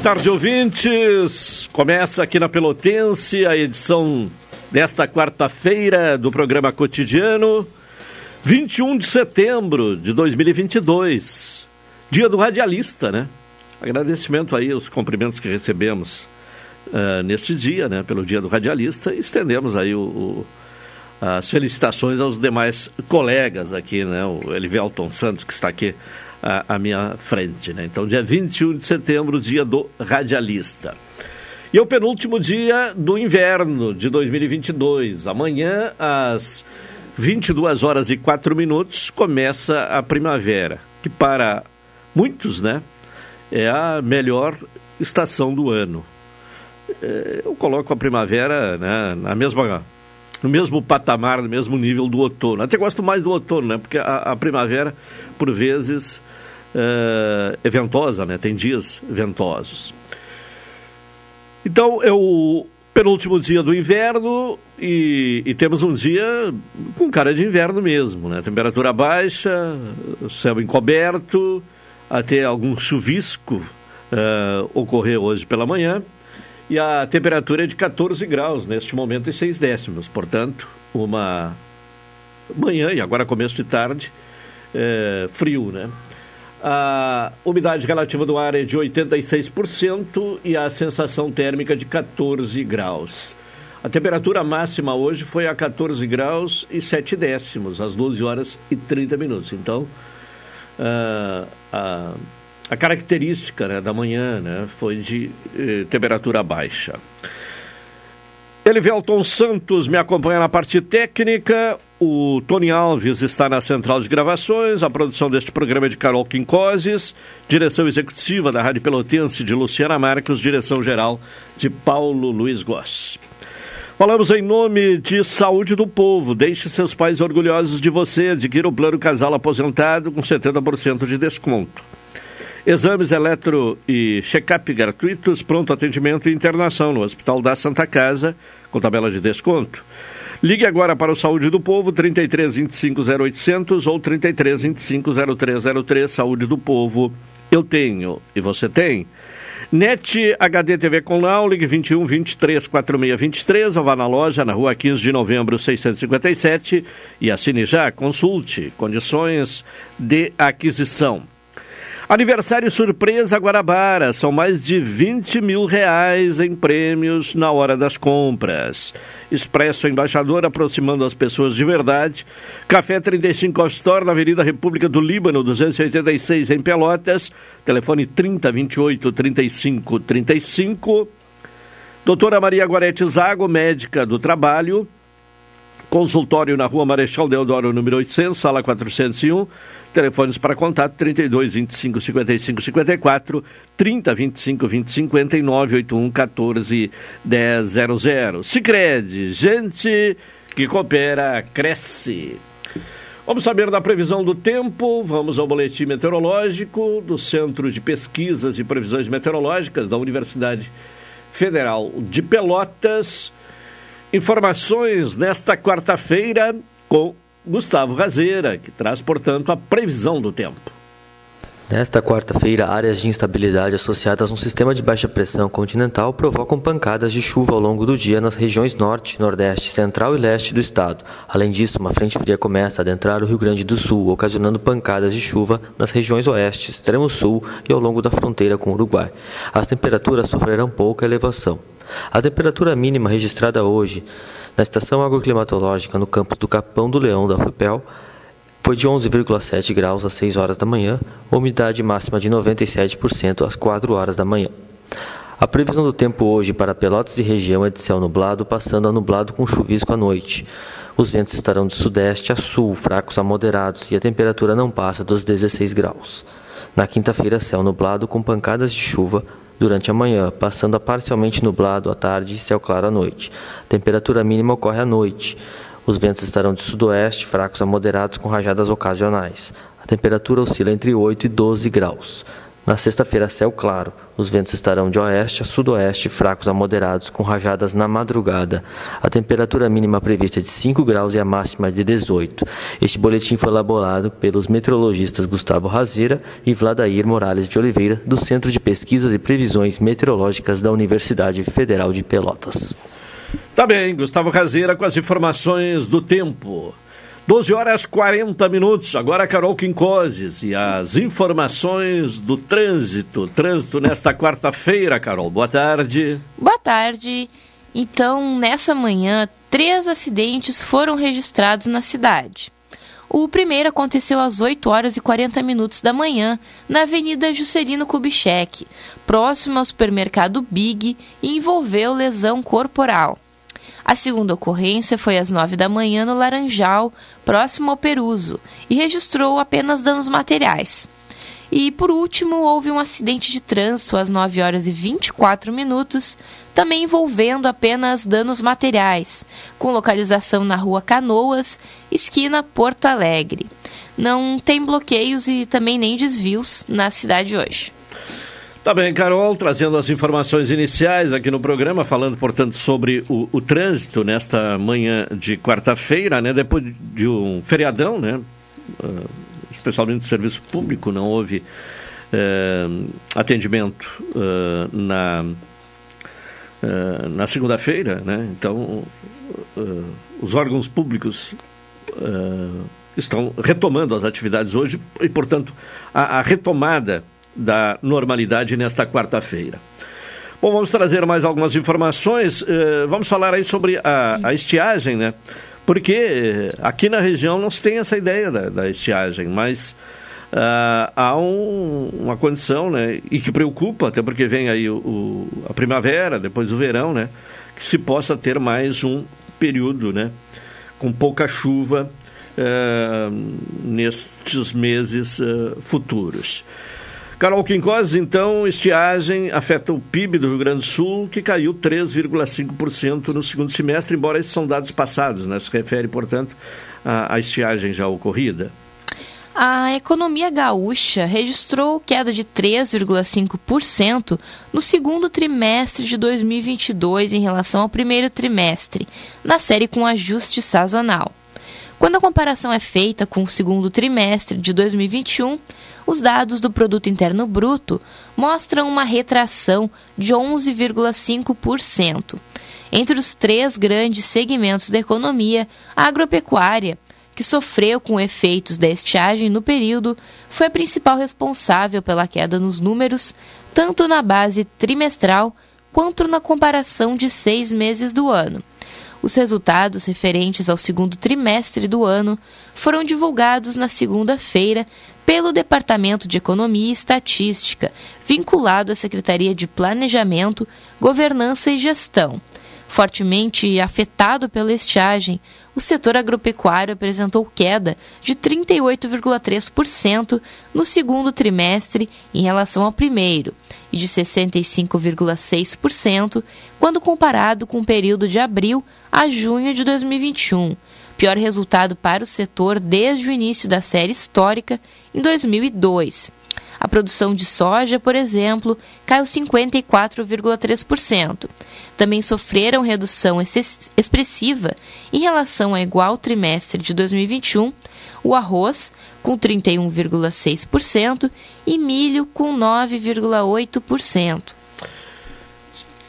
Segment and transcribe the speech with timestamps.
[0.00, 1.68] Boa tarde, ouvintes.
[1.74, 4.30] Começa aqui na Pelotense a edição
[4.70, 7.68] desta quarta-feira do programa Cotidiano,
[8.42, 11.66] 21 de setembro de 2022,
[12.10, 13.28] dia do radialista, né?
[13.78, 16.26] Agradecimento aí aos cumprimentos que recebemos
[16.86, 18.02] uh, neste dia, né?
[18.02, 20.46] Pelo dia do radialista, e estendemos aí o, o,
[21.20, 24.24] as felicitações aos demais colegas aqui, né?
[24.24, 25.94] O Elivelton Santos, que está aqui
[26.42, 27.72] à, à minha frente.
[27.72, 27.84] Né?
[27.84, 30.94] Então, dia 21 de setembro, dia do radialista.
[31.72, 35.26] E é o penúltimo dia do inverno de 2022.
[35.26, 36.64] Amanhã, às
[37.16, 41.62] 22 horas e 4 minutos, começa a primavera, que para
[42.14, 42.82] muitos, né,
[43.52, 44.56] é a melhor
[44.98, 46.04] estação do ano.
[47.00, 49.84] É, eu coloco a primavera né, na mesma
[50.42, 52.62] no mesmo patamar, no mesmo nível do outono.
[52.62, 53.78] Até gosto mais do outono, né?
[53.78, 54.94] Porque a, a primavera,
[55.38, 56.20] por vezes,
[56.74, 58.38] é, é ventosa, né?
[58.38, 59.94] Tem dias ventosos.
[61.64, 66.52] Então, é o penúltimo dia do inverno e, e, temos um dia
[66.96, 68.42] com cara de inverno mesmo, né?
[68.42, 69.76] Temperatura baixa,
[70.28, 71.62] céu encoberto,
[72.08, 76.02] até algum chuvisco uh, ocorreu hoje pela manhã
[76.68, 80.08] e a temperatura é de 14 graus neste momento e 6 décimos.
[80.08, 81.54] Portanto, uma
[82.56, 84.12] manhã e agora começo de tarde,
[84.74, 85.90] é, frio, né?
[86.62, 93.34] A umidade relativa do ar é de 86% e a sensação térmica de 14 graus.
[93.82, 98.76] A temperatura máxima hoje foi a 14 graus e 7 décimos, às 12 horas e
[98.76, 99.52] 30 minutos.
[99.54, 99.86] Então,
[100.78, 102.12] uh, a
[102.70, 105.28] a característica né, da manhã né, foi de
[105.58, 107.00] eh, temperatura baixa.
[108.70, 111.76] Elivelton Santos me acompanha na parte técnica.
[112.00, 114.82] O Tony Alves está na central de gravações.
[114.84, 117.14] A produção deste programa é de Carol Quincoses.
[117.48, 120.38] Direção executiva da Rádio Pelotense de Luciana Marques.
[120.38, 121.20] Direção geral
[121.56, 123.18] de Paulo Luiz Goss.
[123.98, 126.34] Falamos em nome de Saúde do Povo.
[126.34, 128.28] Deixe seus pais orgulhosos de você.
[128.28, 131.82] Adquira o plano casal aposentado com 70% de desconto.
[132.70, 138.36] Exames eletro e check-up gratuitos, pronto atendimento e internação no Hospital da Santa Casa,
[138.70, 139.84] com tabela de desconto.
[140.40, 146.08] Ligue agora para o Saúde do Povo, 33 25 0800 ou 33 25 0303.
[146.12, 147.12] Saúde do Povo,
[147.50, 149.04] eu tenho e você tem.
[149.72, 154.52] NET HD TV com Lau, ligue 21 23 46 23 ou vá na loja na
[154.52, 156.84] rua 15 de novembro 657
[157.20, 159.64] e assine já, consulte condições
[159.98, 161.24] de aquisição.
[162.10, 164.12] Aniversário surpresa Guarabara.
[164.12, 168.92] São mais de 20 mil reais em prêmios na hora das compras.
[169.30, 172.26] Expresso Embaixador aproximando as pessoas de verdade.
[172.66, 177.30] Café 35 Off Store na Avenida República do Líbano, 286 em Pelotas.
[177.64, 181.08] Telefone 3028 35 35.
[182.04, 184.84] Doutora Maria Guarete Zago, médica do trabalho.
[185.88, 189.46] Consultório na Rua Marechal Deodoro, número 800, sala 401.
[189.92, 193.44] Telefones para contato 32 25 55 54,
[193.76, 196.90] 30 25 20 59, 81 14
[197.24, 198.42] 10 00.
[198.44, 200.16] Sicredi, gente
[200.54, 202.36] que coopera, cresce.
[203.26, 208.64] Vamos saber da previsão do tempo, vamos ao boletim meteorológico do Centro de Pesquisas e
[208.64, 210.70] Previsões Meteorológicas da Universidade
[211.32, 213.32] Federal de Pelotas.
[214.12, 216.56] Informações nesta quarta-feira
[216.88, 217.14] com
[217.50, 220.70] Gustavo Razeira, que traz, portanto, a previsão do tempo.
[221.68, 227.12] Nesta quarta-feira, áreas de instabilidade associadas a um sistema de baixa pressão continental provocam pancadas
[227.12, 231.04] de chuva ao longo do dia nas regiões norte, nordeste, central e leste do estado.
[231.28, 235.12] Além disso, uma frente fria começa a adentrar o Rio Grande do Sul, ocasionando pancadas
[235.12, 239.12] de chuva nas regiões oeste, extremo sul e ao longo da fronteira com o Uruguai.
[239.52, 241.58] As temperaturas sofrerão pouca elevação.
[242.10, 244.04] A temperatura mínima registrada hoje
[244.60, 247.82] na estação agroclimatológica no campus do Capão do Leão da FUPEL
[248.62, 251.00] foi de 11,7 graus às 6 horas da manhã,
[251.32, 254.48] umidade máxima de 97% às 4 horas da manhã.
[255.40, 258.92] A previsão do tempo hoje para Pelotas e região é de céu nublado, passando a
[258.92, 260.46] nublado com chuvisco à noite.
[260.94, 265.02] Os ventos estarão de sudeste a sul, fracos a moderados, e a temperatura não passa
[265.02, 266.22] dos 16 graus.
[266.76, 269.24] Na quinta-feira, céu nublado com pancadas de chuva
[269.60, 273.30] durante a manhã, passando a parcialmente nublado à tarde e céu claro à noite.
[273.60, 275.36] A temperatura mínima ocorre à noite.
[275.84, 279.52] Os ventos estarão de sudoeste, fracos a moderados, com rajadas ocasionais.
[279.82, 282.24] A temperatura oscila entre 8 e 12 graus.
[282.66, 283.92] Na sexta-feira, céu claro.
[284.16, 288.62] Os ventos estarão de oeste a sudoeste, fracos a moderados, com rajadas na madrugada.
[289.02, 292.44] A temperatura mínima prevista é de 5 graus e a máxima de 18.
[292.80, 298.52] Este boletim foi elaborado pelos meteorologistas Gustavo Razeira e Vladair Morales de Oliveira, do Centro
[298.52, 302.74] de Pesquisas e Previsões Meteorológicas da Universidade Federal de Pelotas.
[303.54, 306.74] Tá bem, Gustavo Caseira com as informações do tempo.
[307.26, 308.96] 12 horas 40 minutos.
[308.96, 313.28] Agora Carol Quincoses e as informações do trânsito.
[313.28, 315.30] Trânsito nesta quarta-feira, Carol.
[315.30, 316.20] Boa tarde.
[316.36, 317.28] Boa tarde.
[317.74, 322.52] Então, nessa manhã, três acidentes foram registrados na cidade.
[323.08, 326.38] O primeiro aconteceu às 8 horas e 40 minutos da manhã,
[326.68, 328.66] na Avenida Juscelino Kubitschek,
[329.04, 333.18] próximo ao supermercado Big, e envolveu lesão corporal.
[333.84, 336.92] A segunda ocorrência foi às 9 da manhã no Laranjal,
[337.24, 338.38] próximo ao Peruso,
[338.68, 340.88] e registrou apenas danos materiais.
[341.52, 346.16] E, por último, houve um acidente de trânsito às 9 horas e 24 minutos,
[346.54, 349.24] também envolvendo apenas danos materiais,
[349.58, 351.58] com localização na rua Canoas,
[351.90, 353.46] esquina Porto Alegre.
[353.98, 357.72] Não tem bloqueios e também nem desvios na cidade hoje.
[358.62, 363.40] Tá bem, Carol, trazendo as informações iniciais aqui no programa, falando, portanto, sobre o, o
[363.40, 366.34] trânsito nesta manhã de quarta-feira, né?
[366.34, 366.62] Depois
[366.94, 368.20] de um feriadão, né?
[368.78, 369.08] Uh,
[369.50, 371.38] especialmente no serviço público, não houve
[372.12, 375.24] uh, atendimento uh, na,
[377.08, 378.28] na segunda-feira, né?
[378.38, 378.84] Então,
[380.20, 381.34] os órgãos públicos
[382.94, 385.50] estão retomando as atividades hoje e, portanto,
[385.94, 387.02] a, a retomada
[387.34, 389.58] da normalidade nesta quarta-feira.
[390.40, 392.40] Bom, vamos trazer mais algumas informações.
[392.40, 395.12] Uh, vamos falar aí sobre a, a estiagem, né?
[395.66, 399.76] Porque uh, aqui na região não se tem essa ideia da, da estiagem, mas
[400.32, 403.00] uh, há um, uma condição, né?
[403.10, 407.10] E que preocupa, até porque vem aí o, o, a primavera, depois o verão, né?
[407.54, 409.04] Que se possa ter mais um
[409.38, 410.10] período, né?
[410.78, 411.90] Com pouca chuva
[413.62, 415.20] nestes meses
[415.60, 416.42] futuros.
[417.20, 423.08] Carol Quincós, então, estiagem afeta o PIB do Rio Grande do Sul, que caiu 3,5%
[423.08, 425.38] no segundo semestre, embora esses são dados passados, né?
[425.38, 426.34] Se refere, portanto,
[426.82, 428.50] à, à estiagem já ocorrida.
[429.34, 434.18] A economia gaúcha registrou queda de 3,5%
[434.50, 438.88] no segundo trimestre de 2022 em relação ao primeiro trimestre,
[439.22, 441.12] na série com ajuste sazonal.
[441.78, 445.38] Quando a comparação é feita com o segundo trimestre de 2021,
[445.90, 447.80] os dados do Produto Interno Bruto
[448.16, 449.68] mostram uma retração
[449.98, 452.16] de 11,5%.
[452.70, 456.78] Entre os três grandes segmentos da economia, a agropecuária,
[457.12, 459.96] que sofreu com efeitos da estiagem no período,
[460.28, 463.12] foi a principal responsável pela queda nos números,
[463.52, 465.34] tanto na base trimestral
[465.72, 468.40] quanto na comparação de seis meses do ano.
[469.02, 472.18] Os resultados referentes ao segundo trimestre do ano
[472.54, 474.66] foram divulgados na segunda-feira
[475.10, 477.72] pelo Departamento de Economia e Estatística,
[478.06, 480.46] vinculado à Secretaria de Planejamento,
[480.80, 482.22] Governança e Gestão.
[482.68, 485.20] Fortemente afetado pela estiagem,
[485.52, 490.22] o setor agropecuário apresentou queda de 38,3%
[490.54, 493.34] no segundo trimestre em relação ao primeiro
[493.72, 496.22] e de 65,6%
[496.60, 500.54] quando comparado com o período de abril a junho de 2021
[501.00, 504.60] pior resultado para o setor desde o início da série histórica,
[504.94, 506.12] em 2002.
[506.60, 511.26] A produção de soja, por exemplo, caiu 54,3%.
[511.74, 513.16] Também sofreram redução
[513.74, 514.54] expressiva
[514.92, 517.50] em relação ao igual trimestre de 2021
[518.04, 518.70] o arroz,
[519.02, 521.10] com 31,6%,
[521.46, 524.34] e milho, com 9,8%.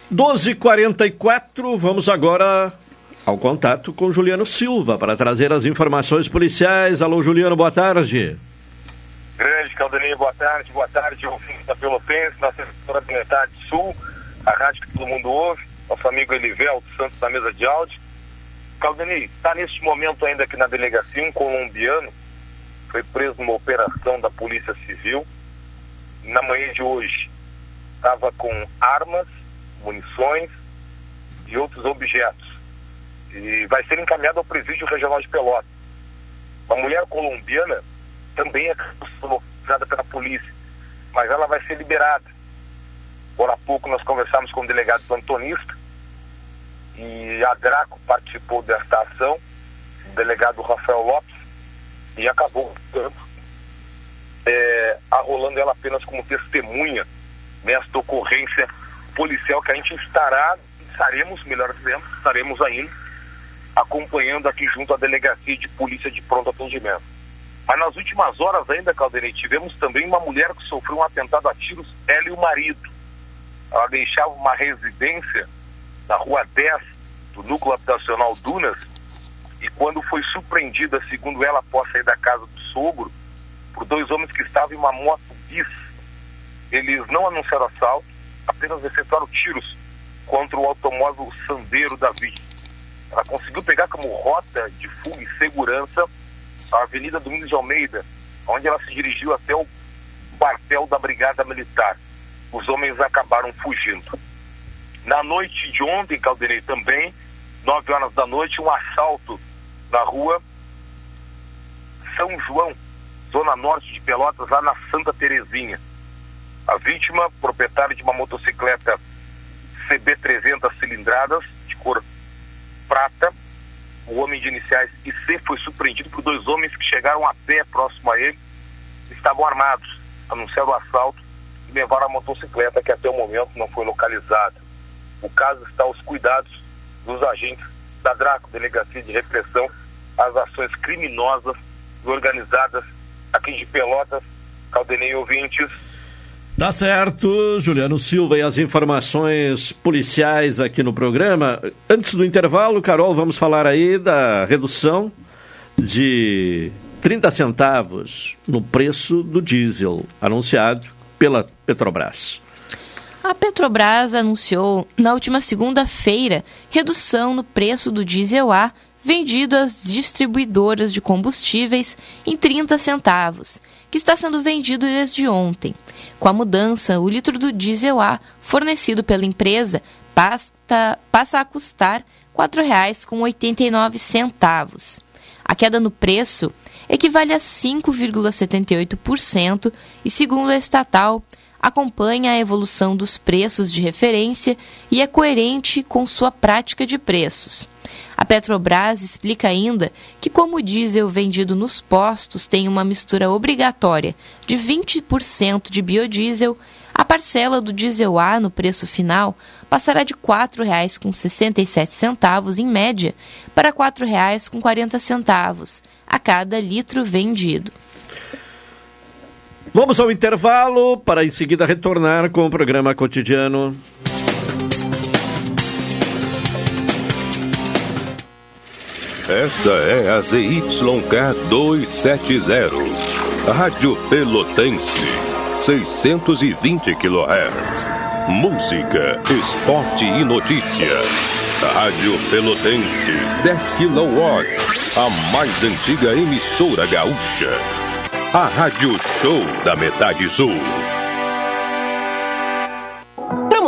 [0.10, 2.80] 12h44, vamos agora
[3.25, 7.01] ao contato com Juliano Silva para trazer as informações policiais.
[7.01, 8.38] Alô, Juliano, boa tarde.
[9.38, 13.96] Grande Caldaninho, boa tarde, boa tarde, ouvintes da Pelotense, na assessora da metade sul,
[14.46, 18.00] a rádio que todo mundo ouve, nosso amigo Elivelto Santos da mesa de áudio.
[18.80, 22.12] Caldaninho, está neste momento ainda aqui na delegacia um colombiano,
[22.90, 25.25] foi preso numa operação da Polícia Civil.
[26.24, 27.30] Na manhã de hoje,
[27.96, 29.28] estava com armas,
[29.84, 30.51] munições
[31.48, 32.50] e outros objetos
[33.34, 35.70] e vai ser encaminhado ao presídio regional de Pelotas.
[36.68, 37.84] Uma mulher colombiana
[38.36, 38.76] também é
[39.22, 40.54] localizada pela polícia,
[41.14, 42.26] mas ela vai ser liberada.
[43.36, 45.76] Por há pouco nós conversamos com o delegado plantonista
[46.96, 49.38] e a Draco participou desta ação,
[50.08, 51.36] o delegado Rafael Lopes,
[52.18, 52.74] e acabou
[54.46, 57.06] é, arrolando ela apenas como testemunha
[57.64, 58.68] nesta ocorrência
[59.16, 60.58] policial que a gente estará,
[60.92, 63.00] estaremos, melhor dizendo, estaremos ainda
[63.75, 67.04] acompanhando aqui junto à delegacia de polícia de pronto atendimento.
[67.68, 71.56] Mas nas últimas horas ainda, Caldenei, tivemos também uma mulher que sofreu um atentado a
[71.56, 72.90] tiros, ela e o marido.
[73.72, 75.48] Ela deixava uma residência
[76.08, 76.82] na rua 10
[77.34, 78.78] do núcleo habitacional Dunas
[79.62, 83.12] e quando foi surpreendida, segundo ela, após sair da casa do sogro,
[83.74, 85.68] por dois homens que estavam em uma moto bis.
[86.72, 88.06] Eles não anunciaram assalto,
[88.48, 89.78] apenas efetuaram tiros
[90.25, 92.50] contra o automóvel Sandeiro da vítima.
[93.12, 96.06] Ela conseguiu pegar como rota de fuga e segurança
[96.72, 98.06] a Avenida Domingos de Almeida,
[98.48, 99.68] onde ela se dirigiu até o
[100.39, 101.98] quartel da Brigada Militar.
[102.51, 104.18] Os homens acabaram fugindo.
[105.06, 107.13] Na noite de ontem, Caldeirei também,
[107.63, 109.39] 9 horas da noite, um assalto
[109.89, 110.41] na rua
[112.15, 112.74] São João,
[113.32, 115.80] zona norte de Pelotas, lá na Santa Terezinha.
[116.68, 118.98] A vítima, proprietária de uma motocicleta
[119.88, 122.01] CB300 cilindradas, de cor
[122.91, 123.33] prata,
[124.05, 128.12] o homem de iniciais IC foi surpreendido por dois homens que chegaram a pé próximo
[128.12, 128.38] a ele,
[129.10, 129.98] estavam armados,
[130.29, 131.24] anunciaram o assalto
[131.69, 134.55] e levaram a motocicleta que até o momento não foi localizada.
[135.21, 136.51] O caso está aos cuidados
[137.05, 137.65] dos agentes
[138.03, 139.69] da DRACO, Delegacia de Repressão
[140.17, 141.55] às Ações Criminosas
[142.03, 142.83] e Organizadas
[143.31, 144.24] aqui de Pelotas,
[144.69, 145.69] Caldenei ouvintes,
[146.62, 151.60] Tá certo, Juliano Silva e as informações policiais aqui no programa.
[151.89, 155.12] Antes do intervalo, Carol, vamos falar aí da redução
[155.75, 160.86] de 30 centavos no preço do diesel anunciado
[161.18, 162.39] pela Petrobras.
[163.24, 168.72] A Petrobras anunciou na última segunda-feira redução no preço do diesel A
[169.03, 173.60] vendido às distribuidoras de combustíveis em 30 centavos
[173.91, 175.75] que está sendo vendido desde ontem.
[176.17, 179.81] Com a mudança, o litro do diesel A fornecido pela empresa
[180.15, 180.98] passa,
[181.34, 182.05] a custar
[182.38, 185.01] R$ 4,89.
[185.43, 186.50] A queda no preço
[186.88, 189.74] equivale a 5,78%
[190.05, 191.22] e, segundo a estatal,
[191.62, 194.58] acompanha a evolução dos preços de referência
[194.89, 197.70] e é coerente com sua prática de preços.
[198.18, 199.89] A Petrobras explica ainda
[200.20, 204.15] que, como o diesel vendido nos postos tem uma mistura obrigatória
[204.48, 206.58] de 20% de biodiesel,
[206.94, 209.36] a parcela do diesel A no preço final
[209.70, 213.15] passará de R$ 4,67 em média
[213.56, 217.72] para R$ 4,40 a cada litro vendido.
[219.74, 223.74] Vamos ao intervalo para em seguida retornar com o programa cotidiano.
[229.30, 232.70] Esta é a ZYK 270,
[233.54, 235.06] Rádio Pelotense,
[235.62, 237.90] 620 kHz.
[238.28, 241.00] Música, esporte e notícia.
[241.74, 243.13] Rádio Pelotense,
[243.46, 247.81] 10 kW, a mais antiga emissora gaúcha.
[248.34, 250.51] A Rádio Show da Metade Sul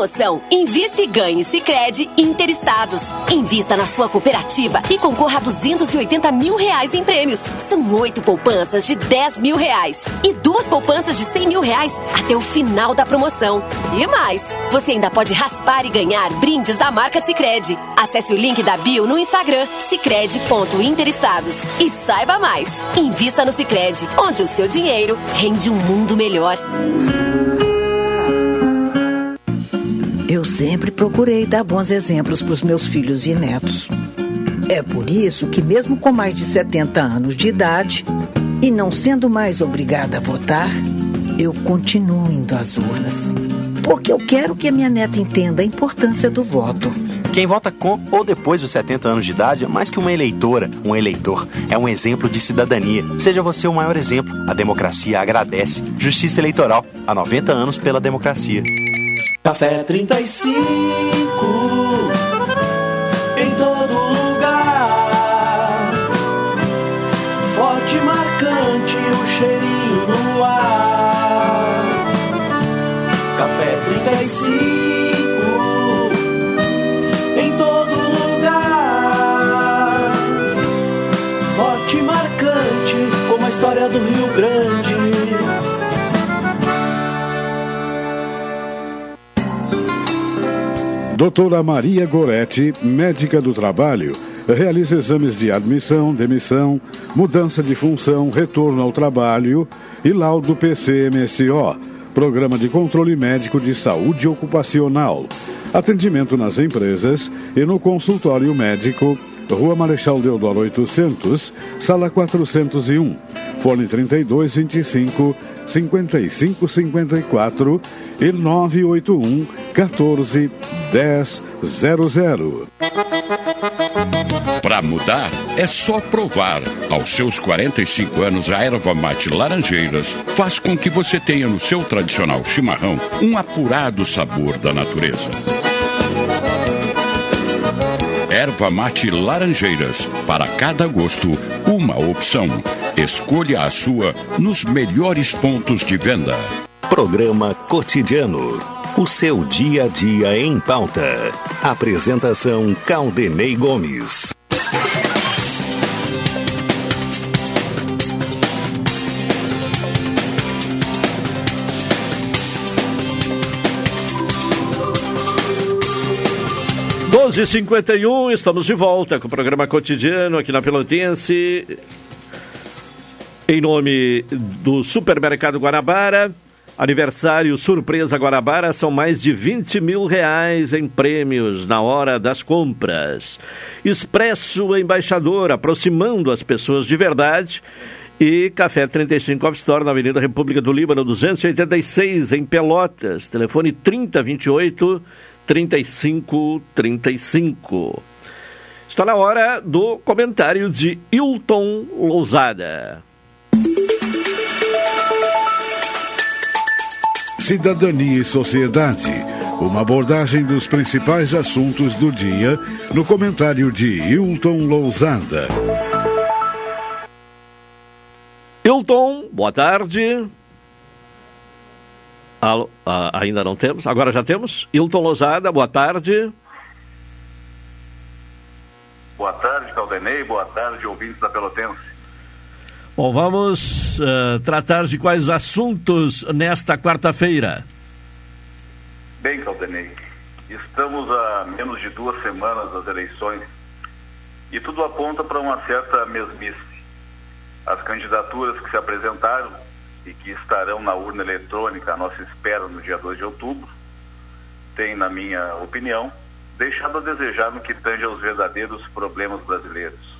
[0.03, 3.01] Promoção Invista e Ganhe Sicredi Interestados.
[3.31, 7.39] Invista na sua cooperativa e concorra a 280 mil reais em prêmios.
[7.69, 12.35] São oito poupanças de 10 mil reais e duas poupanças de 100 mil reais até
[12.35, 13.63] o final da promoção.
[13.97, 14.43] E mais,
[14.73, 17.79] você ainda pode raspar e ganhar brindes da marca Sicredi.
[17.95, 22.67] Acesse o link da bio no Instagram sicredi.interestados e saiba mais.
[22.97, 26.57] Invista no Sicredi, onde o seu dinheiro rende um mundo melhor.
[30.33, 33.87] Eu sempre procurei dar bons exemplos para os meus filhos e netos.
[34.67, 38.03] É por isso que, mesmo com mais de 70 anos de idade
[38.59, 40.71] e não sendo mais obrigada a votar,
[41.37, 43.35] eu continuo indo às urnas.
[43.83, 46.91] Porque eu quero que a minha neta entenda a importância do voto.
[47.31, 50.67] Quem vota com ou depois dos 70 anos de idade é mais que uma eleitora,
[50.83, 51.47] um eleitor.
[51.69, 53.03] É um exemplo de cidadania.
[53.19, 54.33] Seja você o maior exemplo.
[54.49, 55.83] A democracia agradece.
[55.95, 56.83] Justiça Eleitoral.
[57.05, 58.63] Há 90 anos pela democracia.
[59.43, 61.82] Café 35
[91.23, 94.11] Doutora Maria Goretti, médica do trabalho,
[94.45, 96.81] realiza exames de admissão, demissão,
[97.15, 99.65] mudança de função, retorno ao trabalho
[100.03, 101.79] e laudo PCMSO,
[102.13, 105.25] Programa de Controle Médico de Saúde Ocupacional.
[105.73, 109.17] Atendimento nas empresas e no consultório médico,
[109.49, 113.15] Rua Marechal Deodoro 800, Sala 401,
[113.59, 115.33] Fone 3225
[115.65, 117.81] 5554
[118.19, 120.51] e 981 14
[120.93, 122.67] 1000.
[124.61, 126.61] Para mudar, é só provar.
[126.89, 131.83] Aos seus 45 anos, a erva mate Laranjeiras faz com que você tenha no seu
[131.83, 135.29] tradicional chimarrão um apurado sabor da natureza.
[138.29, 140.07] Erva mate Laranjeiras.
[140.25, 141.31] Para cada gosto,
[141.75, 142.45] uma opção.
[142.95, 146.35] Escolha a sua nos melhores pontos de venda.
[146.87, 148.61] Programa Cotidiano.
[148.95, 151.31] O seu dia a dia em pauta.
[151.63, 154.32] Apresentação Caldenei Gomes.
[167.35, 171.65] Doze cinquenta e um, estamos de volta com o programa cotidiano aqui na Pelotense.
[173.47, 174.23] Em nome
[174.61, 176.31] do Supermercado Guanabara,
[176.77, 183.39] aniversário Surpresa Guanabara, são mais de 20 mil reais em prêmios na hora das compras.
[183.83, 187.63] Expresso Embaixador, aproximando as pessoas de verdade.
[188.19, 193.25] E Café 35 Off Store, na Avenida República do Líbano, 286, em Pelotas.
[193.25, 195.01] Telefone 3028
[195.45, 198.01] 3535.
[198.87, 203.03] Está na hora do comentário de Hilton Lousada.
[207.39, 209.11] Cidadania e Sociedade.
[209.59, 212.59] Uma abordagem dos principais assuntos do dia
[212.93, 215.47] no comentário de Hilton Lousada.
[218.63, 220.29] Hilton, boa tarde.
[222.43, 223.87] Alô, ah, ainda não temos?
[223.87, 224.67] Agora já temos?
[224.73, 226.29] Hilton Lousada, boa tarde.
[229.17, 230.25] Boa tarde, Caldenei.
[230.25, 231.79] Boa tarde, ouvintes da Pelotense.
[232.97, 237.63] Bom, vamos uh, tratar de quais assuntos nesta quarta-feira.
[239.21, 239.89] Bem, Caldenei,
[240.49, 243.41] estamos a menos de duas semanas das eleições
[244.51, 246.59] e tudo aponta para uma certa mesmice.
[247.65, 249.49] As candidaturas que se apresentaram
[250.05, 253.69] e que estarão na urna eletrônica à nossa espera no dia 2 de outubro
[254.75, 256.11] têm, na minha opinião,
[256.57, 260.13] deixado a desejar no que tange aos verdadeiros problemas brasileiros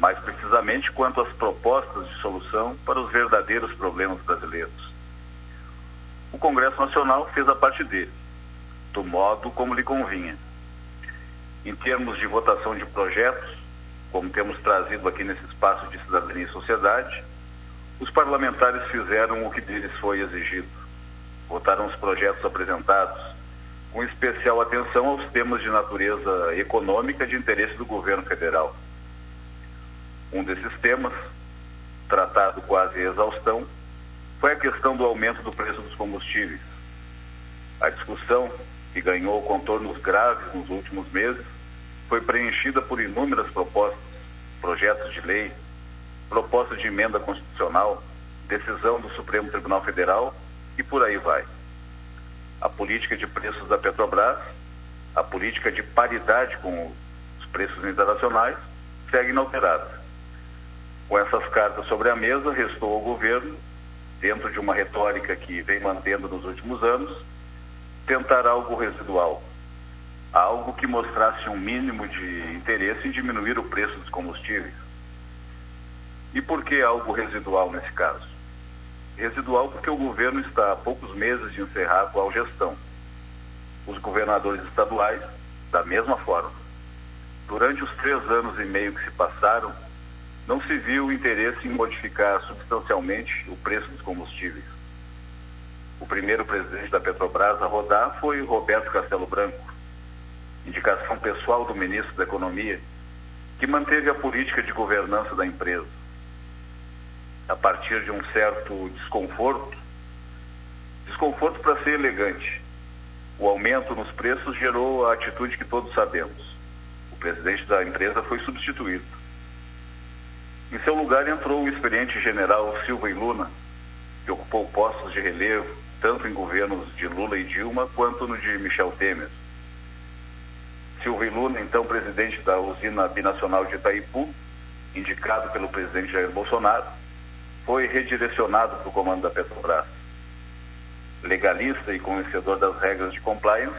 [0.00, 4.90] mais precisamente quanto às propostas de solução para os verdadeiros problemas brasileiros.
[6.32, 8.10] O Congresso Nacional fez a parte dele,
[8.92, 10.36] do modo como lhe convinha.
[11.66, 13.58] Em termos de votação de projetos,
[14.10, 17.22] como temos trazido aqui nesse espaço de cidadania e sociedade,
[18.00, 20.68] os parlamentares fizeram o que deles foi exigido.
[21.48, 23.20] Votaram os projetos apresentados,
[23.92, 28.74] com especial atenção aos temas de natureza econômica de interesse do governo federal
[30.32, 31.12] um desses temas,
[32.08, 33.66] tratado quase exaustão,
[34.40, 36.60] foi a questão do aumento do preço dos combustíveis.
[37.80, 38.50] A discussão,
[38.92, 41.44] que ganhou contornos graves nos últimos meses,
[42.08, 44.00] foi preenchida por inúmeras propostas,
[44.60, 45.52] projetos de lei,
[46.30, 48.02] propostas de emenda constitucional,
[48.46, 50.34] decisão do Supremo Tribunal Federal
[50.78, 51.44] e por aí vai.
[52.60, 54.38] A política de preços da Petrobras,
[55.14, 56.92] a política de paridade com
[57.38, 58.56] os preços internacionais,
[59.10, 60.00] segue inalterada.
[61.08, 63.56] Com essas cartas sobre a mesa, restou ao governo,
[64.20, 67.24] dentro de uma retórica que vem mantendo nos últimos anos,
[68.06, 69.42] tentar algo residual,
[70.32, 74.79] algo que mostrasse um mínimo de interesse em diminuir o preço dos combustíveis.
[76.32, 78.26] E por que algo residual nesse caso?
[79.16, 82.76] Residual porque o governo está há poucos meses de encerrar a atual gestão.
[83.86, 85.20] Os governadores estaduais,
[85.72, 86.52] da mesma forma.
[87.48, 89.72] Durante os três anos e meio que se passaram,
[90.46, 94.64] não se viu interesse em modificar substancialmente o preço dos combustíveis.
[96.00, 99.60] O primeiro presidente da Petrobras a rodar foi Roberto Castelo Branco,
[100.64, 102.80] indicação pessoal do ministro da Economia,
[103.58, 105.99] que manteve a política de governança da empresa.
[107.50, 109.76] A partir de um certo desconforto,
[111.06, 112.62] desconforto para ser elegante,
[113.40, 116.56] o aumento nos preços gerou a atitude que todos sabemos.
[117.10, 119.02] O presidente da empresa foi substituído.
[120.70, 123.50] Em seu lugar entrou o experiente general Silva e Luna,
[124.24, 128.58] que ocupou postos de relevo tanto em governos de Lula e Dilma quanto no de
[128.58, 129.28] Michel Temer.
[131.02, 134.32] Silvio Luna, então presidente da usina binacional de Itaipu,
[134.94, 136.99] indicado pelo presidente Jair Bolsonaro,
[137.70, 139.86] foi redirecionado para o comando da Petrobras.
[141.22, 143.78] Legalista e conhecedor das regras de compliance,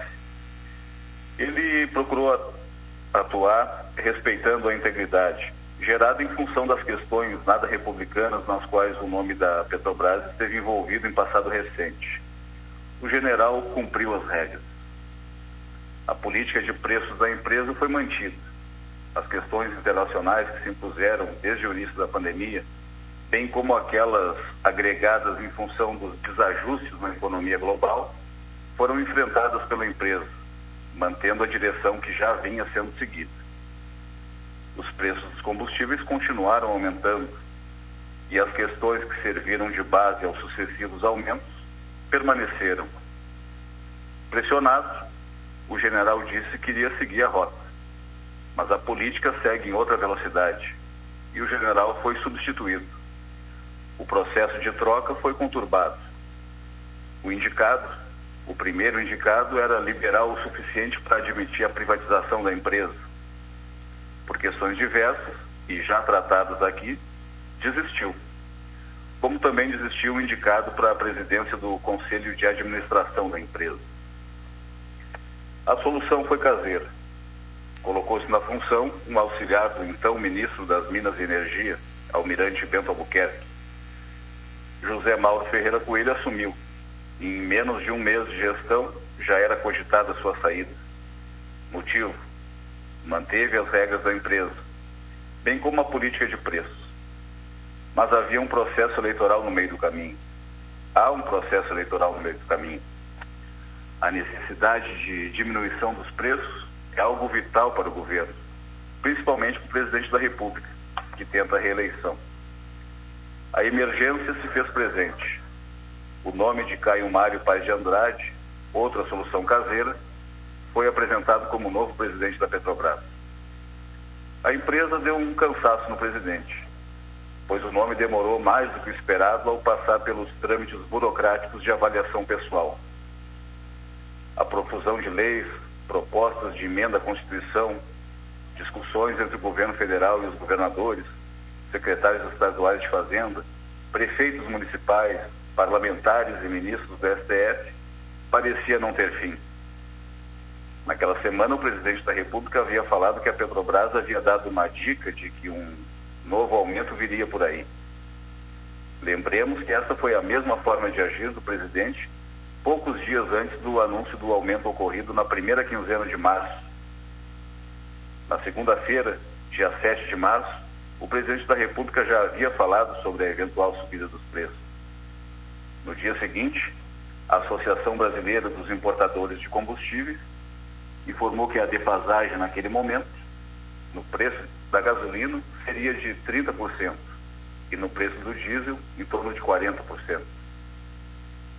[1.38, 2.54] ele procurou
[3.14, 9.34] atuar respeitando a integridade, gerada em função das questões nada republicanas nas quais o nome
[9.34, 12.22] da Petrobras esteve envolvido em passado recente.
[13.02, 14.62] O general cumpriu as regras
[16.08, 18.36] a política de preços da empresa foi mantida.
[19.14, 22.64] As questões internacionais que se impuseram desde o início da pandemia,
[23.32, 28.14] bem como aquelas agregadas em função dos desajustes na economia global,
[28.76, 30.28] foram enfrentadas pela empresa,
[30.96, 33.32] mantendo a direção que já vinha sendo seguida.
[34.76, 37.30] Os preços dos combustíveis continuaram aumentando
[38.30, 41.48] e as questões que serviram de base aos sucessivos aumentos
[42.10, 42.86] permaneceram.
[44.30, 45.08] Pressionados,
[45.70, 47.56] o general disse que iria seguir a rota.
[48.58, 50.76] Mas a política segue em outra velocidade
[51.34, 53.01] e o general foi substituído.
[54.02, 55.96] O processo de troca foi conturbado.
[57.24, 57.88] O indicado,
[58.48, 62.96] o primeiro indicado, era liberal o suficiente para admitir a privatização da empresa.
[64.26, 65.36] Por questões diversas
[65.70, 66.98] e já tratadas aqui,
[67.62, 68.16] desistiu.
[69.22, 73.78] Como também desistiu o indicado para a presidência do Conselho de Administração da empresa.
[75.64, 76.88] A solução foi caseira.
[77.84, 81.78] Colocou-se na função um auxiliar do então ministro das Minas e Energia,
[82.12, 83.51] Almirante Bento Albuquerque.
[84.82, 86.56] José Mauro Ferreira Coelho assumiu.
[87.20, 90.72] Em menos de um mês de gestão, já era cogitada sua saída.
[91.72, 92.14] Motivo:
[93.06, 94.52] manteve as regras da empresa,
[95.44, 96.82] bem como a política de preços.
[97.96, 100.18] Mas havia um processo eleitoral no meio do caminho.
[100.96, 102.82] Há um processo eleitoral no meio do caminho
[104.02, 106.66] a necessidade de diminuição dos preços
[106.98, 108.34] é algo vital para o governo,
[109.00, 110.68] principalmente para o presidente da República,
[111.16, 112.18] que tenta a reeleição.
[113.54, 115.42] A emergência se fez presente.
[116.24, 118.34] O nome de Caio Mário Paz de Andrade,
[118.74, 119.96] outra solução caseira,
[120.74, 123.00] foi apresentado como novo presidente da Petrobras.
[124.44, 126.66] A empresa deu um cansaço no presidente,
[127.48, 131.72] pois o nome demorou mais do que o esperado ao passar pelos trâmites burocráticos de
[131.72, 132.80] avaliação pessoal
[134.36, 135.46] a profusão de leis,
[135.88, 137.76] propostas de emenda à Constituição,
[138.56, 141.06] discussões entre o governo federal e os governadores,
[141.72, 143.44] secretários estaduais de Fazenda,
[143.92, 145.20] prefeitos municipais,
[145.56, 147.74] parlamentares e ministros do STF,
[148.30, 149.36] parecia não ter fim.
[150.86, 155.12] Naquela semana, o presidente da República havia falado que a Petrobras havia dado uma dica
[155.12, 155.76] de que um
[156.26, 157.66] novo aumento viria por aí.
[159.02, 162.10] Lembremos que essa foi a mesma forma de agir do presidente
[162.64, 166.64] poucos dias antes do anúncio do aumento ocorrido na primeira quinzena de março.
[168.30, 170.56] Na segunda-feira, dia 7 de março,
[171.02, 174.56] o presidente da República já havia falado sobre a eventual subida dos preços.
[175.84, 176.72] No dia seguinte,
[177.28, 180.20] a Associação Brasileira dos Importadores de Combustíveis
[181.08, 183.08] informou que a defasagem naquele momento,
[183.96, 184.38] no preço
[184.72, 186.94] da gasolina, seria de 30%
[187.72, 190.22] e no preço do diesel, em torno de 40%.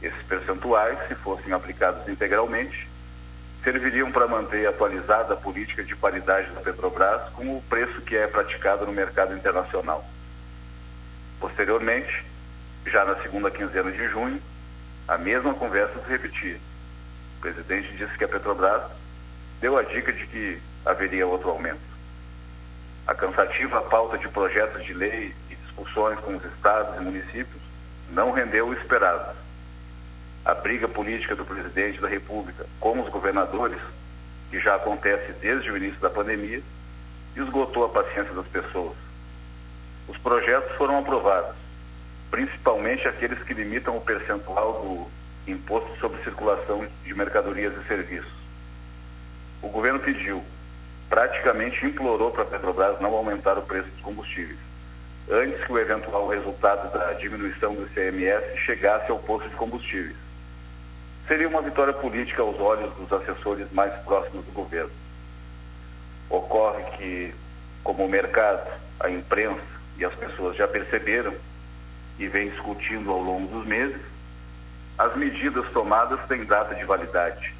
[0.00, 2.88] Esses percentuais, se fossem aplicados integralmente,
[3.62, 8.26] serviriam para manter atualizada a política de paridade da Petrobras com o preço que é
[8.26, 10.04] praticado no mercado internacional.
[11.38, 12.24] Posteriormente,
[12.86, 14.40] já na segunda quinzena de junho,
[15.06, 16.58] a mesma conversa se repetia.
[17.38, 18.82] O presidente disse que a Petrobras
[19.60, 21.92] deu a dica de que haveria outro aumento.
[23.06, 27.62] A cansativa pauta de projetos de lei e discussões com os estados e municípios
[28.10, 29.41] não rendeu o esperado
[30.44, 33.80] a briga política do presidente da República com os governadores,
[34.50, 36.60] que já acontece desde o início da pandemia,
[37.36, 38.96] esgotou a paciência das pessoas.
[40.08, 41.54] Os projetos foram aprovados,
[42.30, 48.32] principalmente aqueles que limitam o percentual do imposto sobre circulação de mercadorias e serviços.
[49.62, 50.42] O governo pediu,
[51.08, 54.58] praticamente implorou para a Petrobras não aumentar o preço dos combustíveis,
[55.30, 60.21] antes que o eventual resultado da diminuição do ICMS chegasse ao posto de combustíveis
[61.26, 64.90] seria uma vitória política aos olhos dos assessores mais próximos do governo.
[66.28, 67.34] Ocorre que,
[67.84, 69.60] como o mercado, a imprensa
[69.96, 71.34] e as pessoas já perceberam
[72.18, 74.00] e vem discutindo ao longo dos meses,
[74.98, 77.54] as medidas tomadas têm data de validade.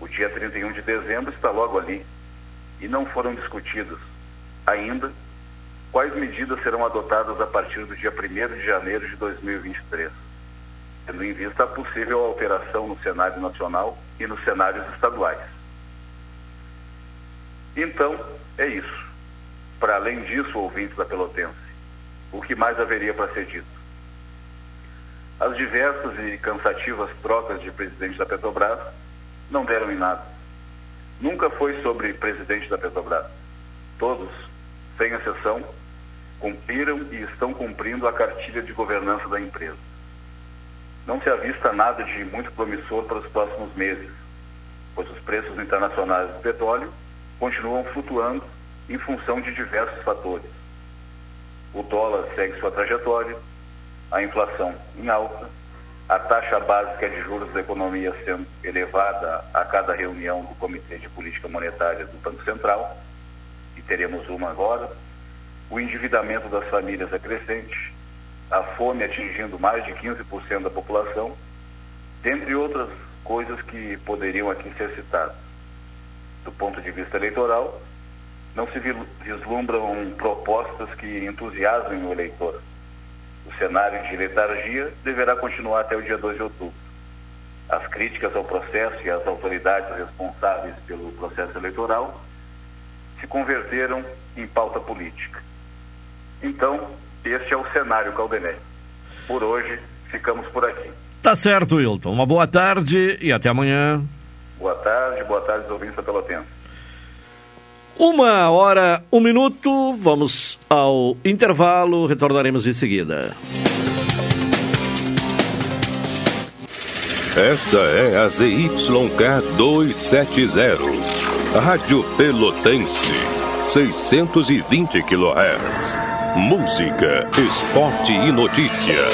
[0.00, 2.04] O dia 31 de dezembro está logo ali
[2.80, 3.98] e não foram discutidas
[4.66, 5.12] ainda
[5.92, 10.23] quais medidas serão adotadas a partir do dia 1 de janeiro de 2023
[11.06, 15.40] tendo em vista a possível alteração no cenário nacional e nos cenários estaduais.
[17.76, 18.18] Então,
[18.56, 19.04] é isso.
[19.78, 21.54] Para além disso, ouvintes da Pelotense,
[22.32, 23.66] o que mais haveria para ser dito?
[25.38, 28.78] As diversas e cansativas trocas de presidente da Petrobras
[29.50, 30.22] não deram em nada.
[31.20, 33.26] Nunca foi sobre presidente da Petrobras.
[33.98, 34.30] Todos,
[34.96, 35.62] sem exceção,
[36.38, 39.93] cumpriram e estão cumprindo a cartilha de governança da empresa
[41.06, 44.10] não se avista nada de muito promissor para os próximos meses,
[44.94, 46.92] pois os preços internacionais do petróleo
[47.38, 48.44] continuam flutuando
[48.88, 50.50] em função de diversos fatores.
[51.72, 53.36] O dólar segue sua trajetória,
[54.10, 55.48] a inflação em alta,
[56.08, 61.08] a taxa básica de juros da economia sendo elevada a cada reunião do Comitê de
[61.08, 62.96] Política Monetária do Banco Central,
[63.76, 64.90] e teremos uma agora,
[65.70, 67.93] o endividamento das famílias é crescente,
[68.50, 71.36] a fome atingindo mais de 15% da população,
[72.22, 72.88] dentre outras
[73.22, 75.36] coisas que poderiam aqui ser citadas.
[76.44, 77.80] Do ponto de vista eleitoral,
[78.54, 78.78] não se
[79.22, 82.60] vislumbram propostas que entusiasmem o eleitor.
[83.46, 86.74] O cenário de letargia deverá continuar até o dia 2 de outubro.
[87.68, 92.20] As críticas ao processo e às autoridades responsáveis pelo processo eleitoral
[93.20, 94.04] se converteram
[94.36, 95.42] em pauta política.
[96.42, 96.88] Então,
[97.30, 98.56] este é o cenário, Caldenei.
[99.26, 99.78] Por hoje,
[100.10, 100.90] ficamos por aqui.
[101.22, 102.12] Tá certo, Wilton.
[102.12, 104.02] Uma boa tarde e até amanhã.
[104.58, 106.46] Boa tarde, boa tarde, ouvintes da Pelotense.
[107.98, 113.32] Uma hora, um minuto, vamos ao intervalo, retornaremos em seguida.
[117.36, 123.10] Esta é a ZYK 270, Rádio Pelotense,
[123.68, 126.13] 620 kHz.
[126.36, 129.06] Música, esporte e notícia.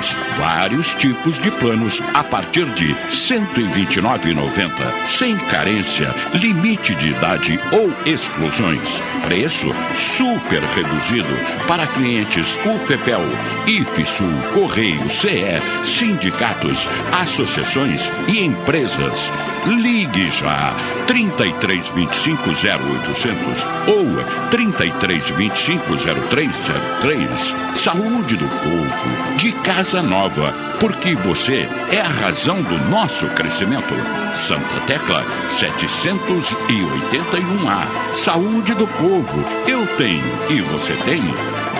[0.37, 5.05] Vários tipos de planos a partir de R$ 129,90.
[5.05, 9.01] Sem carência, limite de idade ou exclusões.
[9.23, 11.33] Preço super reduzido
[11.67, 13.21] para clientes UFPEL,
[13.67, 19.31] IFSUL, Correio, CE, sindicatos, associações e empresas.
[19.65, 20.73] Ligue já
[21.05, 27.53] 33 25 0800 ou 33 25 0303.
[27.75, 33.95] Saúde do povo, de casa nova, porque você é a razão do nosso crescimento.
[34.35, 35.25] Santa Tecla
[35.59, 38.13] 781A.
[38.13, 41.23] Saúde do povo, eu tenho e você tem.